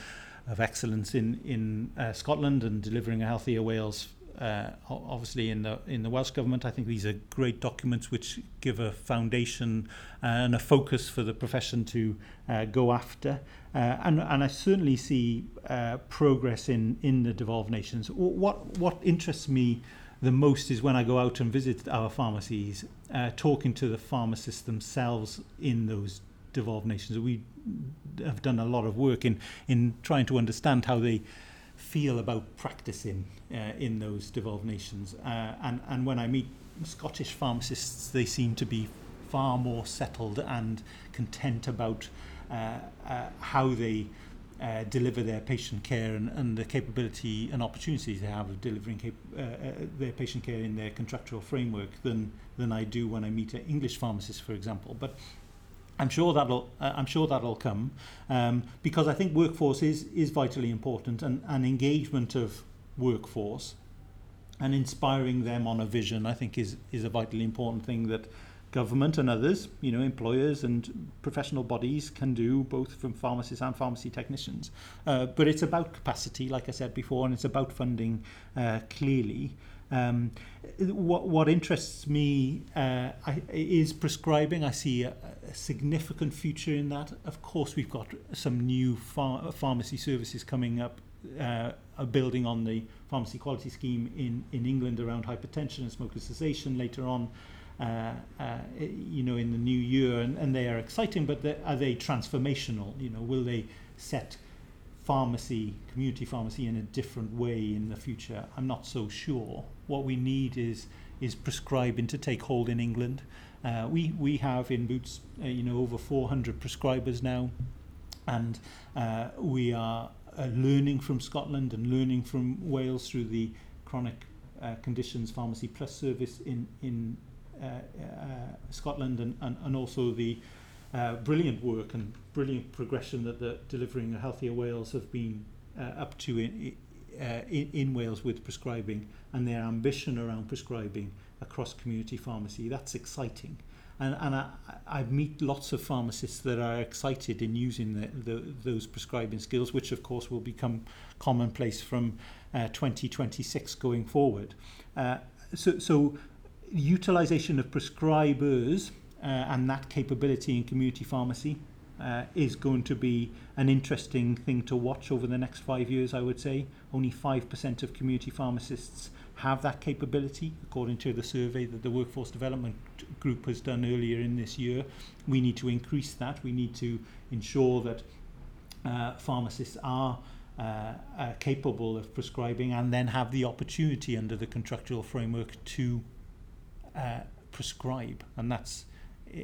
of 0.50 0.60
excellence 0.60 1.14
in 1.14 1.40
in 1.44 1.90
uh, 1.96 2.12
Scotland 2.12 2.64
and 2.64 2.82
delivering 2.82 3.22
a 3.22 3.26
healthier 3.26 3.62
Wales 3.62 4.08
uh, 4.40 4.70
obviously 4.88 5.50
in 5.50 5.62
the 5.62 5.78
in 5.86 6.02
the 6.02 6.10
Welsh 6.10 6.30
government. 6.30 6.64
I 6.64 6.70
think 6.70 6.86
these 6.86 7.06
are 7.06 7.12
great 7.30 7.60
documents 7.60 8.10
which 8.10 8.40
give 8.60 8.80
a 8.80 8.92
foundation 8.92 9.88
and 10.22 10.54
a 10.54 10.58
focus 10.58 11.08
for 11.08 11.22
the 11.22 11.34
profession 11.34 11.84
to 11.86 12.16
uh, 12.48 12.64
go 12.64 12.92
after. 12.92 13.40
Uh, 13.74 13.96
and 14.02 14.20
and 14.20 14.42
I 14.42 14.46
certainly 14.46 14.96
see 14.96 15.44
uh, 15.68 15.98
progress 16.08 16.68
in 16.68 16.98
in 17.02 17.22
the 17.22 17.32
devolved 17.32 17.70
nations. 17.70 18.10
What 18.10 18.78
what 18.78 18.98
interests 19.02 19.48
me 19.48 19.82
the 20.22 20.32
most 20.32 20.70
is 20.70 20.82
when 20.82 20.96
I 20.96 21.04
go 21.04 21.18
out 21.18 21.40
and 21.40 21.50
visit 21.52 21.88
our 21.88 22.10
pharmacies, 22.10 22.84
uh, 23.12 23.30
talking 23.36 23.72
to 23.74 23.88
the 23.88 23.98
pharmacists 23.98 24.60
themselves 24.62 25.40
in 25.60 25.86
those 25.86 26.20
devolved 26.52 26.86
nations. 26.86 27.18
We 27.18 27.42
have 28.24 28.42
done 28.42 28.58
a 28.58 28.64
lot 28.64 28.84
of 28.86 28.96
work 28.96 29.24
in 29.24 29.38
in 29.68 29.94
trying 30.02 30.26
to 30.26 30.38
understand 30.38 30.84
how 30.84 30.98
they 30.98 31.22
feel 31.76 32.18
about 32.18 32.56
practicing 32.56 33.24
uh, 33.52 33.72
in 33.78 33.98
those 33.98 34.30
devolved 34.30 34.64
nations. 34.64 35.14
Uh, 35.24 35.54
and, 35.62 35.80
and 35.88 36.06
when 36.06 36.18
I 36.18 36.26
meet 36.26 36.46
Scottish 36.84 37.32
pharmacists, 37.32 38.08
they 38.08 38.24
seem 38.24 38.54
to 38.56 38.66
be 38.66 38.88
far 39.30 39.58
more 39.58 39.86
settled 39.86 40.38
and 40.40 40.82
content 41.12 41.68
about 41.68 42.08
uh, 42.50 42.78
uh, 43.06 43.26
how 43.40 43.68
they 43.68 44.06
uh, 44.60 44.84
deliver 44.84 45.22
their 45.22 45.40
patient 45.40 45.82
care 45.82 46.14
and, 46.16 46.28
and 46.30 46.58
the 46.58 46.64
capability 46.64 47.48
and 47.50 47.62
opportunities 47.62 48.20
they 48.20 48.26
have 48.26 48.50
of 48.50 48.60
delivering 48.60 48.98
cap- 48.98 49.12
uh, 49.36 49.40
uh, 49.40 49.72
their 49.98 50.12
patient 50.12 50.44
care 50.44 50.60
in 50.60 50.76
their 50.76 50.90
contractual 50.90 51.40
framework 51.40 51.88
than 52.02 52.30
than 52.58 52.72
I 52.72 52.84
do 52.84 53.08
when 53.08 53.24
I 53.24 53.30
meet 53.30 53.54
an 53.54 53.64
English 53.66 53.96
pharmacist, 53.96 54.42
for 54.42 54.52
example. 54.52 54.94
But 55.00 55.14
I'm 56.00 56.08
sure 56.08 56.32
that'll 56.32 56.70
uh, 56.80 56.94
I'm 56.96 57.06
sure 57.06 57.26
that'll 57.26 57.56
come 57.56 57.90
um, 58.30 58.62
because 58.82 59.06
I 59.06 59.12
think 59.12 59.34
workforce 59.34 59.82
is 59.82 60.06
is 60.14 60.30
vitally 60.30 60.70
important 60.70 61.22
and, 61.22 61.42
and 61.46 61.66
engagement 61.66 62.34
of 62.34 62.62
workforce 62.96 63.74
and 64.58 64.74
inspiring 64.74 65.44
them 65.44 65.66
on 65.66 65.78
a 65.78 65.84
vision 65.84 66.24
I 66.24 66.32
think 66.32 66.56
is 66.56 66.78
is 66.90 67.04
a 67.04 67.10
vitally 67.10 67.44
important 67.44 67.84
thing 67.84 68.08
that 68.08 68.24
government 68.72 69.18
and 69.18 69.28
others 69.28 69.68
you 69.82 69.92
know 69.92 70.00
employers 70.00 70.64
and 70.64 71.10
professional 71.20 71.64
bodies 71.64 72.08
can 72.08 72.32
do 72.32 72.62
both 72.64 72.94
from 72.94 73.12
pharmacists 73.12 73.60
and 73.60 73.76
pharmacy 73.76 74.08
technicians. 74.08 74.70
Uh, 75.06 75.26
but 75.26 75.46
it's 75.48 75.62
about 75.62 75.92
capacity 75.92 76.48
like 76.48 76.66
I 76.70 76.72
said 76.72 76.94
before 76.94 77.26
and 77.26 77.34
it's 77.34 77.44
about 77.44 77.72
funding 77.72 78.24
uh, 78.56 78.80
clearly 78.88 79.52
um, 79.90 80.30
what, 80.78 81.26
what 81.26 81.48
interests 81.48 82.06
me 82.06 82.62
uh, 82.76 83.10
I, 83.26 83.42
is 83.50 83.92
prescribing. 83.92 84.64
I 84.64 84.70
see 84.70 85.02
a, 85.02 85.14
a 85.48 85.54
significant 85.54 86.32
future 86.32 86.74
in 86.74 86.88
that. 86.90 87.12
Of 87.24 87.42
course, 87.42 87.76
we've 87.76 87.90
got 87.90 88.06
some 88.32 88.60
new 88.60 88.96
phar- 88.96 89.52
pharmacy 89.52 89.96
services 89.96 90.44
coming 90.44 90.80
up, 90.80 91.00
uh, 91.38 91.72
building 92.10 92.46
on 92.46 92.64
the 92.64 92.84
pharmacy 93.08 93.38
quality 93.38 93.70
scheme 93.70 94.12
in, 94.16 94.44
in 94.52 94.64
England 94.66 95.00
around 95.00 95.26
hypertension 95.26 95.78
and 95.78 95.92
smoker 95.92 96.20
cessation 96.20 96.78
later 96.78 97.04
on. 97.04 97.28
Uh, 97.80 98.12
uh, 98.38 98.58
you 98.78 99.22
know, 99.22 99.38
in 99.38 99.52
the 99.52 99.58
new 99.58 99.78
year, 99.78 100.20
and, 100.20 100.36
and 100.36 100.54
they 100.54 100.68
are 100.68 100.76
exciting, 100.76 101.24
but 101.24 101.38
are 101.64 101.76
they 101.76 101.94
transformational? 101.94 102.92
You 103.00 103.08
know, 103.08 103.22
will 103.22 103.42
they 103.42 103.64
set 103.96 104.36
pharmacy, 105.04 105.72
community 105.90 106.26
pharmacy, 106.26 106.66
in 106.66 106.76
a 106.76 106.82
different 106.82 107.32
way 107.34 107.56
in 107.56 107.88
the 107.88 107.96
future? 107.96 108.44
I'm 108.54 108.66
not 108.66 108.84
so 108.84 109.08
sure. 109.08 109.64
What 109.90 110.04
we 110.04 110.14
need 110.14 110.56
is 110.56 110.86
is 111.20 111.34
prescribing 111.34 112.06
to 112.06 112.16
take 112.16 112.42
hold 112.42 112.68
in 112.68 112.78
England. 112.78 113.22
Uh, 113.64 113.88
we 113.90 114.12
we 114.16 114.36
have 114.36 114.70
in 114.70 114.86
Boots, 114.86 115.20
uh, 115.42 115.48
you 115.48 115.64
know, 115.64 115.78
over 115.78 115.98
400 115.98 116.60
prescribers 116.60 117.24
now, 117.24 117.50
and 118.28 118.60
uh, 118.94 119.30
we 119.36 119.72
are 119.72 120.10
uh, 120.38 120.46
learning 120.54 121.00
from 121.00 121.20
Scotland 121.20 121.74
and 121.74 121.88
learning 121.88 122.22
from 122.22 122.56
Wales 122.70 123.10
through 123.10 123.24
the 123.24 123.50
chronic 123.84 124.26
uh, 124.62 124.76
conditions 124.80 125.32
pharmacy 125.32 125.66
plus 125.66 125.92
service 125.92 126.38
in 126.46 126.68
in 126.82 127.16
uh, 127.60 127.80
Scotland 128.70 129.18
and, 129.18 129.36
and, 129.40 129.56
and 129.64 129.74
also 129.74 130.12
the 130.12 130.38
brilliant 131.24 131.64
work 131.64 131.94
and 131.94 132.12
brilliant 132.32 132.70
progression 132.70 133.24
that 133.24 133.40
the 133.40 133.58
delivering 133.68 134.14
a 134.14 134.20
healthier 134.20 134.52
Wales 134.52 134.92
have 134.92 135.10
been 135.10 135.44
up 135.76 136.16
to 136.18 136.38
in, 136.38 136.76
uh, 137.20 137.42
in, 137.48 137.70
in 137.72 137.94
Wales 137.94 138.24
with 138.24 138.42
prescribing 138.42 139.08
and 139.32 139.46
their 139.46 139.60
ambition 139.60 140.18
around 140.18 140.48
prescribing 140.48 141.12
across 141.40 141.74
community 141.74 142.16
pharmacy. 142.16 142.68
That's 142.68 142.94
exciting. 142.94 143.58
And, 143.98 144.16
and 144.20 144.34
I, 144.34 144.48
I 144.86 145.02
meet 145.04 145.42
lots 145.42 145.72
of 145.72 145.82
pharmacists 145.82 146.40
that 146.40 146.58
are 146.58 146.80
excited 146.80 147.42
in 147.42 147.54
using 147.54 148.00
the, 148.00 148.08
the, 148.08 148.54
those 148.64 148.86
prescribing 148.86 149.38
skills, 149.38 149.74
which 149.74 149.92
of 149.92 150.02
course 150.02 150.30
will 150.30 150.40
become 150.40 150.84
commonplace 151.18 151.82
from 151.82 152.18
uh, 152.54 152.68
2026 152.68 153.74
going 153.74 154.04
forward. 154.06 154.54
Uh, 154.96 155.18
so, 155.54 155.78
so 155.78 156.16
utilization 156.72 157.58
of 157.58 157.70
prescribers 157.70 158.90
uh, 159.22 159.26
and 159.26 159.68
that 159.68 159.88
capability 159.90 160.56
in 160.56 160.64
community 160.64 161.04
pharmacy 161.04 161.58
uh, 162.00 162.24
is 162.34 162.56
going 162.56 162.82
to 162.84 162.94
be 162.94 163.30
an 163.56 163.68
interesting 163.68 164.36
thing 164.36 164.62
to 164.62 164.76
watch 164.76 165.10
over 165.10 165.26
the 165.26 165.38
next 165.38 165.60
five 165.60 165.90
years, 165.90 166.14
I 166.14 166.20
would 166.20 166.40
say. 166.40 166.66
Only 166.92 167.10
5% 167.10 167.82
of 167.82 167.92
community 167.92 168.30
pharmacists 168.30 169.10
have 169.36 169.62
that 169.62 169.80
capability, 169.80 170.52
according 170.62 170.98
to 170.98 171.12
the 171.12 171.22
survey 171.22 171.64
that 171.66 171.82
the 171.82 171.90
Workforce 171.90 172.30
Development 172.30 172.74
Group 173.20 173.46
has 173.46 173.60
done 173.60 173.84
earlier 173.84 174.20
in 174.20 174.36
this 174.36 174.58
year. 174.58 174.84
We 175.26 175.40
need 175.40 175.56
to 175.58 175.68
increase 175.68 176.14
that. 176.14 176.42
We 176.42 176.52
need 176.52 176.74
to 176.76 176.98
ensure 177.30 177.80
that 177.82 178.02
uh, 178.84 179.14
pharmacists 179.14 179.76
are 179.82 180.18
uh, 180.58 180.92
uh, 181.18 181.32
capable 181.38 181.96
of 181.96 182.12
prescribing 182.14 182.72
and 182.72 182.92
then 182.92 183.08
have 183.08 183.30
the 183.30 183.44
opportunity 183.44 184.16
under 184.16 184.36
the 184.36 184.46
contractual 184.46 185.02
framework 185.02 185.62
to 185.64 186.02
uh, 186.94 187.20
prescribe, 187.50 188.24
and 188.36 188.52
that's 188.52 188.84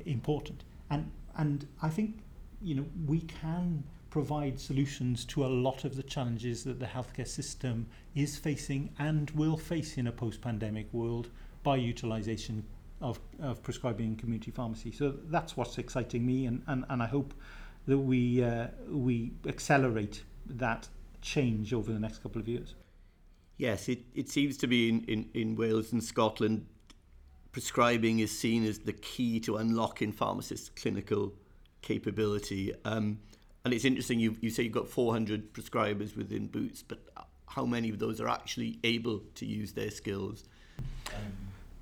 important. 0.04 0.64
And 0.90 1.10
and 1.36 1.66
I 1.82 1.88
think 1.88 2.18
you 2.66 2.74
know 2.74 2.84
we 3.06 3.20
can 3.20 3.84
provide 4.10 4.58
solutions 4.58 5.24
to 5.24 5.44
a 5.44 5.50
lot 5.66 5.84
of 5.84 5.94
the 5.94 6.02
challenges 6.02 6.64
that 6.64 6.80
the 6.80 6.86
healthcare 6.86 7.28
system 7.28 7.86
is 8.14 8.36
facing 8.36 8.90
and 8.98 9.30
will 9.30 9.56
face 9.56 9.98
in 9.98 10.06
a 10.06 10.12
post-pandemic 10.12 10.92
world 10.92 11.28
by 11.62 11.76
utilization 11.76 12.64
of, 13.00 13.20
of 13.42 13.62
prescribing 13.62 14.16
community 14.16 14.50
pharmacy. 14.50 14.90
So 14.90 15.14
that's 15.26 15.56
what's 15.56 15.78
exciting 15.78 16.24
me, 16.24 16.46
and, 16.46 16.62
and, 16.66 16.84
and 16.88 17.02
I 17.02 17.06
hope 17.06 17.34
that 17.86 17.98
we 17.98 18.42
uh, 18.42 18.68
we 18.88 19.32
accelerate 19.46 20.24
that 20.46 20.88
change 21.20 21.72
over 21.72 21.92
the 21.92 22.00
next 22.00 22.22
couple 22.22 22.40
of 22.40 22.48
years. 22.48 22.74
Yes, 23.58 23.88
it, 23.88 24.00
it 24.14 24.28
seems 24.28 24.56
to 24.58 24.66
be 24.66 24.88
in, 24.88 25.04
in, 25.04 25.28
in 25.34 25.56
Wales 25.56 25.92
and 25.92 26.02
Scotland 26.02 26.66
prescribing 27.52 28.18
is 28.18 28.36
seen 28.36 28.66
as 28.66 28.80
the 28.80 28.92
key 28.92 29.40
to 29.40 29.56
unlocking 29.56 30.12
pharmacists' 30.12 30.68
clinical 30.68 31.32
capability. 31.86 32.72
Um, 32.84 33.18
and 33.64 33.72
it's 33.72 33.84
interesting, 33.84 34.20
you, 34.20 34.36
you 34.40 34.50
say 34.50 34.64
you've 34.64 34.72
got 34.72 34.88
400 34.88 35.52
prescribers 35.52 36.16
within 36.16 36.46
Boots, 36.46 36.82
but 36.82 36.98
how 37.48 37.64
many 37.64 37.88
of 37.90 37.98
those 37.98 38.20
are 38.20 38.28
actually 38.28 38.78
able 38.84 39.22
to 39.36 39.46
use 39.46 39.72
their 39.72 39.90
skills? 39.90 40.44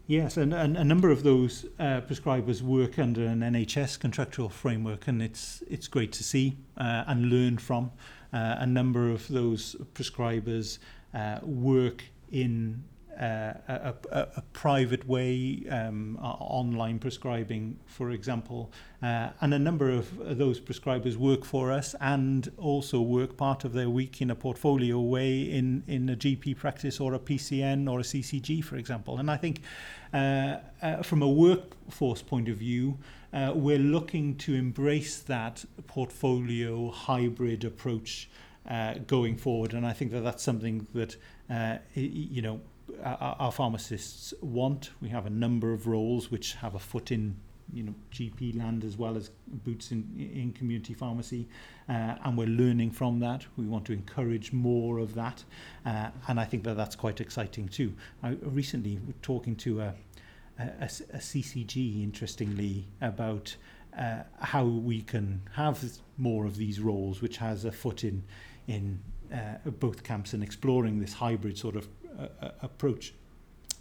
Yes, 0.06 0.36
and, 0.36 0.52
and 0.52 0.76
a 0.76 0.84
number 0.84 1.10
of 1.10 1.22
those 1.22 1.64
uh, 1.78 2.02
prescribers 2.02 2.60
work 2.60 2.98
under 2.98 3.24
an 3.24 3.40
NHS 3.40 3.98
contractual 3.98 4.50
framework, 4.50 5.08
and 5.08 5.22
it's 5.22 5.62
it's 5.66 5.88
great 5.88 6.12
to 6.12 6.22
see 6.22 6.58
uh, 6.76 7.04
and 7.06 7.30
learn 7.30 7.56
from. 7.56 7.90
Uh, 8.30 8.56
a 8.58 8.66
number 8.66 9.10
of 9.10 9.26
those 9.28 9.74
prescribers 9.94 10.78
uh, 11.14 11.38
work 11.42 12.04
in 12.30 12.84
a, 13.18 13.94
a, 14.10 14.18
a 14.36 14.42
private 14.52 15.06
way, 15.08 15.64
um, 15.70 16.18
online 16.20 16.98
prescribing, 16.98 17.78
for 17.86 18.10
example. 18.10 18.70
Uh, 19.02 19.30
and 19.40 19.52
a 19.52 19.58
number 19.58 19.90
of 19.90 20.38
those 20.38 20.60
prescribers 20.60 21.16
work 21.16 21.44
for 21.44 21.70
us 21.70 21.94
and 22.00 22.50
also 22.56 23.00
work 23.00 23.36
part 23.36 23.64
of 23.64 23.72
their 23.72 23.90
week 23.90 24.20
in 24.22 24.30
a 24.30 24.34
portfolio 24.34 25.00
way 25.00 25.42
in, 25.42 25.82
in 25.86 26.08
a 26.08 26.16
GP 26.16 26.56
practice 26.56 27.00
or 27.00 27.14
a 27.14 27.18
PCN 27.18 27.90
or 27.90 28.00
a 28.00 28.02
CCG, 28.02 28.64
for 28.64 28.76
example. 28.76 29.18
And 29.18 29.30
I 29.30 29.36
think 29.36 29.60
uh, 30.12 30.58
uh, 30.82 31.02
from 31.02 31.22
a 31.22 31.28
workforce 31.28 32.22
point 32.22 32.48
of 32.48 32.56
view, 32.56 32.98
uh, 33.32 33.52
we're 33.54 33.78
looking 33.78 34.36
to 34.36 34.54
embrace 34.54 35.18
that 35.20 35.64
portfolio 35.86 36.90
hybrid 36.90 37.64
approach 37.64 38.28
uh, 38.68 38.94
going 39.06 39.36
forward. 39.36 39.74
And 39.74 39.86
I 39.86 39.92
think 39.92 40.12
that 40.12 40.22
that's 40.22 40.42
something 40.42 40.86
that, 40.94 41.16
uh, 41.50 41.78
you 41.94 42.42
know, 42.42 42.60
our, 43.02 43.36
our 43.38 43.52
pharmacists 43.52 44.34
want. 44.40 44.90
We 45.00 45.08
have 45.08 45.26
a 45.26 45.30
number 45.30 45.72
of 45.72 45.86
roles 45.86 46.30
which 46.30 46.54
have 46.54 46.74
a 46.74 46.78
foot 46.78 47.10
in 47.10 47.36
you 47.72 47.82
know 47.82 47.94
GP 48.12 48.58
land 48.58 48.84
as 48.84 48.96
well 48.96 49.16
as 49.16 49.30
boots 49.46 49.90
in 49.90 50.08
in 50.16 50.52
community 50.52 50.94
pharmacy, 50.94 51.48
uh, 51.88 52.16
and 52.24 52.36
we're 52.36 52.46
learning 52.46 52.90
from 52.90 53.20
that. 53.20 53.44
We 53.56 53.64
want 53.64 53.84
to 53.86 53.92
encourage 53.92 54.52
more 54.52 54.98
of 54.98 55.14
that, 55.14 55.44
uh, 55.86 56.10
and 56.28 56.38
I 56.38 56.44
think 56.44 56.64
that 56.64 56.76
that's 56.76 56.96
quite 56.96 57.20
exciting 57.20 57.68
too. 57.68 57.92
I 58.22 58.36
recently 58.42 58.98
talking 59.22 59.56
to 59.56 59.80
a, 59.80 59.94
a, 60.58 60.84
a 60.84 61.18
CCG, 61.18 62.02
interestingly, 62.02 62.86
about 63.00 63.56
uh, 63.98 64.22
how 64.40 64.64
we 64.64 65.02
can 65.02 65.42
have 65.52 65.82
more 66.18 66.46
of 66.46 66.56
these 66.56 66.80
roles, 66.80 67.22
which 67.22 67.38
has 67.38 67.64
a 67.64 67.72
foot 67.72 68.04
in 68.04 68.24
in 68.66 69.00
uh, 69.32 69.70
both 69.70 70.02
camps 70.04 70.32
and 70.32 70.42
exploring 70.42 71.00
this 71.00 71.12
hybrid 71.12 71.58
sort 71.58 71.76
of 71.76 71.88
uh, 72.18 72.48
approach. 72.62 73.14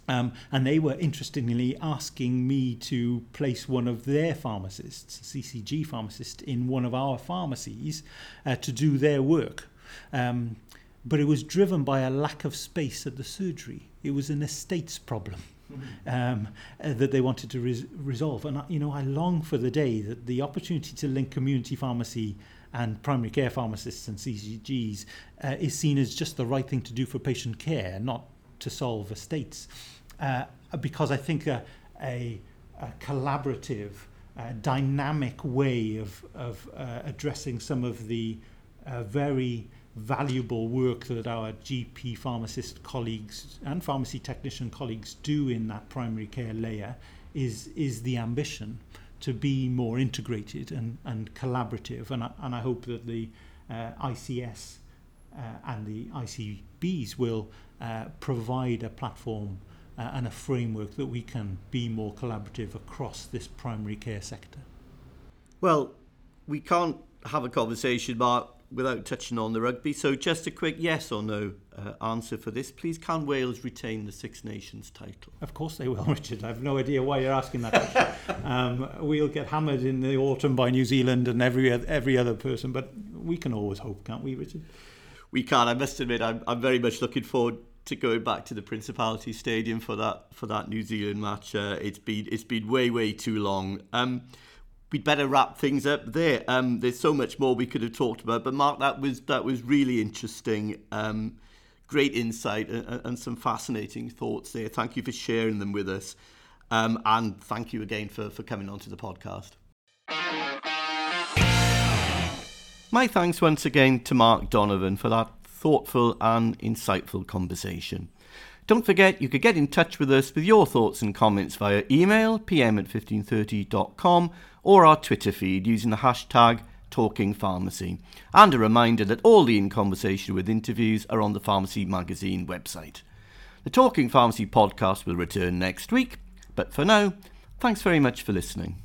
Um, 0.06 0.32
and 0.52 0.66
they 0.66 0.78
were 0.78 0.94
interestingly 0.94 1.76
asking 1.80 2.46
me 2.46 2.74
to 2.76 3.24
place 3.32 3.68
one 3.68 3.88
of 3.88 4.04
their 4.04 4.34
pharmacists, 4.34 5.20
a 5.20 5.38
CCG 5.38 5.86
pharmacist, 5.86 6.42
in 6.42 6.68
one 6.68 6.84
of 6.84 6.94
our 6.94 7.18
pharmacies 7.18 8.02
uh, 8.44 8.56
to 8.56 8.72
do 8.72 8.98
their 8.98 9.22
work. 9.22 9.68
Um, 10.12 10.56
but 11.06 11.20
it 11.20 11.24
was 11.24 11.42
driven 11.42 11.84
by 11.84 12.00
a 12.00 12.10
lack 12.10 12.44
of 12.44 12.54
space 12.54 13.06
at 13.06 13.16
the 13.16 13.24
surgery. 13.24 13.88
It 14.02 14.12
was 14.12 14.30
an 14.30 14.42
estates 14.42 14.98
problem. 14.98 15.40
Um, 16.06 16.48
uh, 16.78 16.92
that 16.92 17.10
they 17.10 17.22
wanted 17.22 17.50
to 17.50 17.58
res- 17.60 17.86
resolve. 17.96 18.44
And, 18.44 18.62
you 18.68 18.78
know, 18.78 18.92
I 18.92 19.00
long 19.00 19.40
for 19.40 19.56
the 19.56 19.70
day 19.70 20.02
that 20.02 20.26
the 20.26 20.42
opportunity 20.42 20.94
to 20.94 21.08
link 21.08 21.30
community 21.30 21.74
pharmacy 21.74 22.36
and 22.74 23.00
primary 23.02 23.30
care 23.30 23.48
pharmacists 23.48 24.08
and 24.08 24.18
CCGs 24.18 25.06
uh, 25.42 25.56
is 25.60 25.78
seen 25.78 25.96
as 25.96 26.14
just 26.14 26.36
the 26.36 26.44
right 26.44 26.68
thing 26.68 26.82
to 26.82 26.92
do 26.92 27.06
for 27.06 27.18
patient 27.20 27.58
care, 27.58 27.98
not 28.00 28.24
to 28.58 28.68
solve 28.68 29.12
estates. 29.12 29.68
Uh, 30.20 30.44
because 30.80 31.12
I 31.12 31.16
think 31.16 31.46
a, 31.46 31.64
a, 32.02 32.40
a 32.80 32.88
collaborative, 33.00 33.92
uh, 34.36 34.52
dynamic 34.60 35.44
way 35.44 35.98
of, 35.98 36.24
of 36.34 36.68
uh, 36.76 37.00
addressing 37.04 37.60
some 37.60 37.84
of 37.84 38.08
the 38.08 38.36
uh, 38.86 39.04
very 39.04 39.68
valuable 39.94 40.66
work 40.66 41.04
that 41.04 41.28
our 41.28 41.52
GP 41.52 42.18
pharmacist 42.18 42.82
colleagues 42.82 43.60
and 43.64 43.84
pharmacy 43.84 44.18
technician 44.18 44.68
colleagues 44.68 45.14
do 45.22 45.48
in 45.48 45.68
that 45.68 45.88
primary 45.88 46.26
care 46.26 46.52
layer 46.52 46.96
is, 47.34 47.68
is 47.76 48.02
the 48.02 48.16
ambition 48.16 48.80
to 49.24 49.32
be 49.32 49.70
more 49.70 49.98
integrated 49.98 50.70
and, 50.70 50.98
and 51.02 51.32
collaborative. 51.32 52.10
And 52.10 52.22
I, 52.22 52.30
and 52.42 52.54
I 52.54 52.60
hope 52.60 52.84
that 52.84 53.06
the 53.06 53.30
uh, 53.70 53.92
ICS 54.02 54.76
uh, 55.34 55.40
and 55.66 55.86
the 55.86 56.04
ICBs 56.08 57.16
will 57.16 57.50
uh, 57.80 58.04
provide 58.20 58.82
a 58.82 58.90
platform 58.90 59.60
uh, 59.96 60.10
and 60.12 60.26
a 60.26 60.30
framework 60.30 60.96
that 60.96 61.06
we 61.06 61.22
can 61.22 61.56
be 61.70 61.88
more 61.88 62.12
collaborative 62.12 62.74
across 62.74 63.24
this 63.24 63.48
primary 63.48 63.96
care 63.96 64.20
sector. 64.20 64.58
Well, 65.62 65.94
we 66.46 66.60
can't 66.60 66.98
have 67.24 67.44
a 67.44 67.48
conversation, 67.48 68.18
Mark, 68.18 68.50
without 68.70 69.06
touching 69.06 69.38
on 69.38 69.54
the 69.54 69.62
rugby. 69.62 69.94
So, 69.94 70.14
just 70.14 70.46
a 70.46 70.50
quick 70.50 70.76
yes 70.78 71.10
or 71.10 71.22
no 71.22 71.54
uh, 71.76 72.04
answer 72.04 72.36
for 72.36 72.50
this, 72.50 72.70
please. 72.70 72.98
Can 72.98 73.26
Wales 73.26 73.64
retain 73.64 74.06
the 74.06 74.12
Six 74.12 74.44
Nations 74.44 74.90
title? 74.90 75.32
Of 75.40 75.54
course 75.54 75.76
they 75.76 75.88
will, 75.88 76.04
Richard. 76.08 76.44
I 76.44 76.48
have 76.48 76.62
no 76.62 76.78
idea 76.78 77.02
why 77.02 77.18
you're 77.18 77.32
asking 77.32 77.62
that. 77.62 78.18
um, 78.44 78.88
we'll 79.00 79.28
get 79.28 79.48
hammered 79.48 79.82
in 79.82 80.00
the 80.00 80.16
autumn 80.16 80.56
by 80.56 80.70
New 80.70 80.84
Zealand 80.84 81.28
and 81.28 81.42
every 81.42 81.70
every 81.72 82.16
other 82.18 82.34
person, 82.34 82.72
but 82.72 82.92
we 83.14 83.36
can 83.36 83.52
always 83.52 83.78
hope, 83.78 84.04
can't 84.04 84.22
we, 84.22 84.34
Richard? 84.34 84.62
We 85.30 85.42
can. 85.42 85.68
I 85.68 85.74
must 85.74 85.98
admit, 86.00 86.22
I'm, 86.22 86.42
I'm 86.46 86.60
very 86.60 86.78
much 86.78 87.02
looking 87.02 87.24
forward 87.24 87.56
to 87.86 87.96
going 87.96 88.24
back 88.24 88.44
to 88.46 88.54
the 88.54 88.62
Principality 88.62 89.32
Stadium 89.32 89.80
for 89.80 89.96
that 89.96 90.26
for 90.32 90.46
that 90.46 90.68
New 90.68 90.82
Zealand 90.82 91.20
match. 91.20 91.54
Uh, 91.54 91.78
it's 91.80 91.98
been 91.98 92.28
it's 92.30 92.44
been 92.44 92.68
way 92.68 92.90
way 92.90 93.12
too 93.12 93.40
long. 93.40 93.80
Um, 93.92 94.22
we'd 94.92 95.04
better 95.04 95.26
wrap 95.26 95.58
things 95.58 95.86
up 95.86 96.12
there. 96.12 96.44
Um, 96.48 96.80
there's 96.80 96.98
so 96.98 97.12
much 97.12 97.38
more 97.38 97.54
we 97.54 97.66
could 97.66 97.82
have 97.82 97.96
talked 97.96 98.22
about, 98.22 98.44
but 98.44 98.54
Mark, 98.54 98.78
that 98.80 99.00
was 99.00 99.20
that 99.22 99.44
was 99.44 99.62
really 99.62 100.00
interesting. 100.00 100.80
Um, 100.92 101.36
great 101.86 102.14
insight 102.14 102.68
and, 102.68 103.00
and, 103.04 103.18
some 103.18 103.36
fascinating 103.36 104.10
thoughts 104.10 104.52
there. 104.52 104.68
Thank 104.68 104.96
you 104.96 105.02
for 105.02 105.12
sharing 105.12 105.58
them 105.58 105.72
with 105.72 105.88
us, 105.88 106.16
um, 106.70 107.00
and 107.04 107.40
thank 107.42 107.72
you 107.72 107.82
again 107.82 108.08
for 108.08 108.30
for 108.30 108.42
coming 108.42 108.68
onto 108.68 108.90
the 108.90 108.96
podcast. 108.96 109.50
My 112.90 113.08
thanks 113.08 113.42
once 113.42 113.66
again 113.66 114.00
to 114.00 114.14
Mark 114.14 114.50
Donovan 114.50 114.96
for 114.96 115.08
that 115.08 115.30
thoughtful 115.42 116.16
and 116.20 116.58
insightful 116.60 117.26
conversation. 117.26 118.08
Don't 118.66 118.86
forget 118.86 119.20
you 119.20 119.28
could 119.28 119.42
get 119.42 119.56
in 119.56 119.66
touch 119.68 119.98
with 119.98 120.10
us 120.10 120.34
with 120.34 120.44
your 120.44 120.66
thoughts 120.66 121.02
and 121.02 121.14
comments 121.14 121.56
via 121.56 121.84
email, 121.90 122.38
pm 122.38 122.78
at 122.78 122.86
1530.com, 122.86 124.30
or 124.62 124.86
our 124.86 124.96
Twitter 124.96 125.32
feed 125.32 125.66
using 125.66 125.90
the 125.90 125.98
hashtag 125.98 126.60
Talking 126.94 127.34
Pharmacy, 127.34 127.98
and 128.32 128.54
a 128.54 128.58
reminder 128.58 129.04
that 129.04 129.18
all 129.24 129.42
the 129.42 129.58
In 129.58 129.68
Conversation 129.68 130.32
with 130.32 130.48
interviews 130.48 131.06
are 131.10 131.20
on 131.20 131.32
the 131.32 131.40
Pharmacy 131.40 131.84
Magazine 131.84 132.46
website. 132.46 133.02
The 133.64 133.70
Talking 133.70 134.08
Pharmacy 134.08 134.46
podcast 134.46 135.04
will 135.04 135.16
return 135.16 135.58
next 135.58 135.90
week, 135.90 136.18
but 136.54 136.72
for 136.72 136.84
now, 136.84 137.14
thanks 137.58 137.82
very 137.82 137.98
much 137.98 138.22
for 138.22 138.32
listening. 138.32 138.76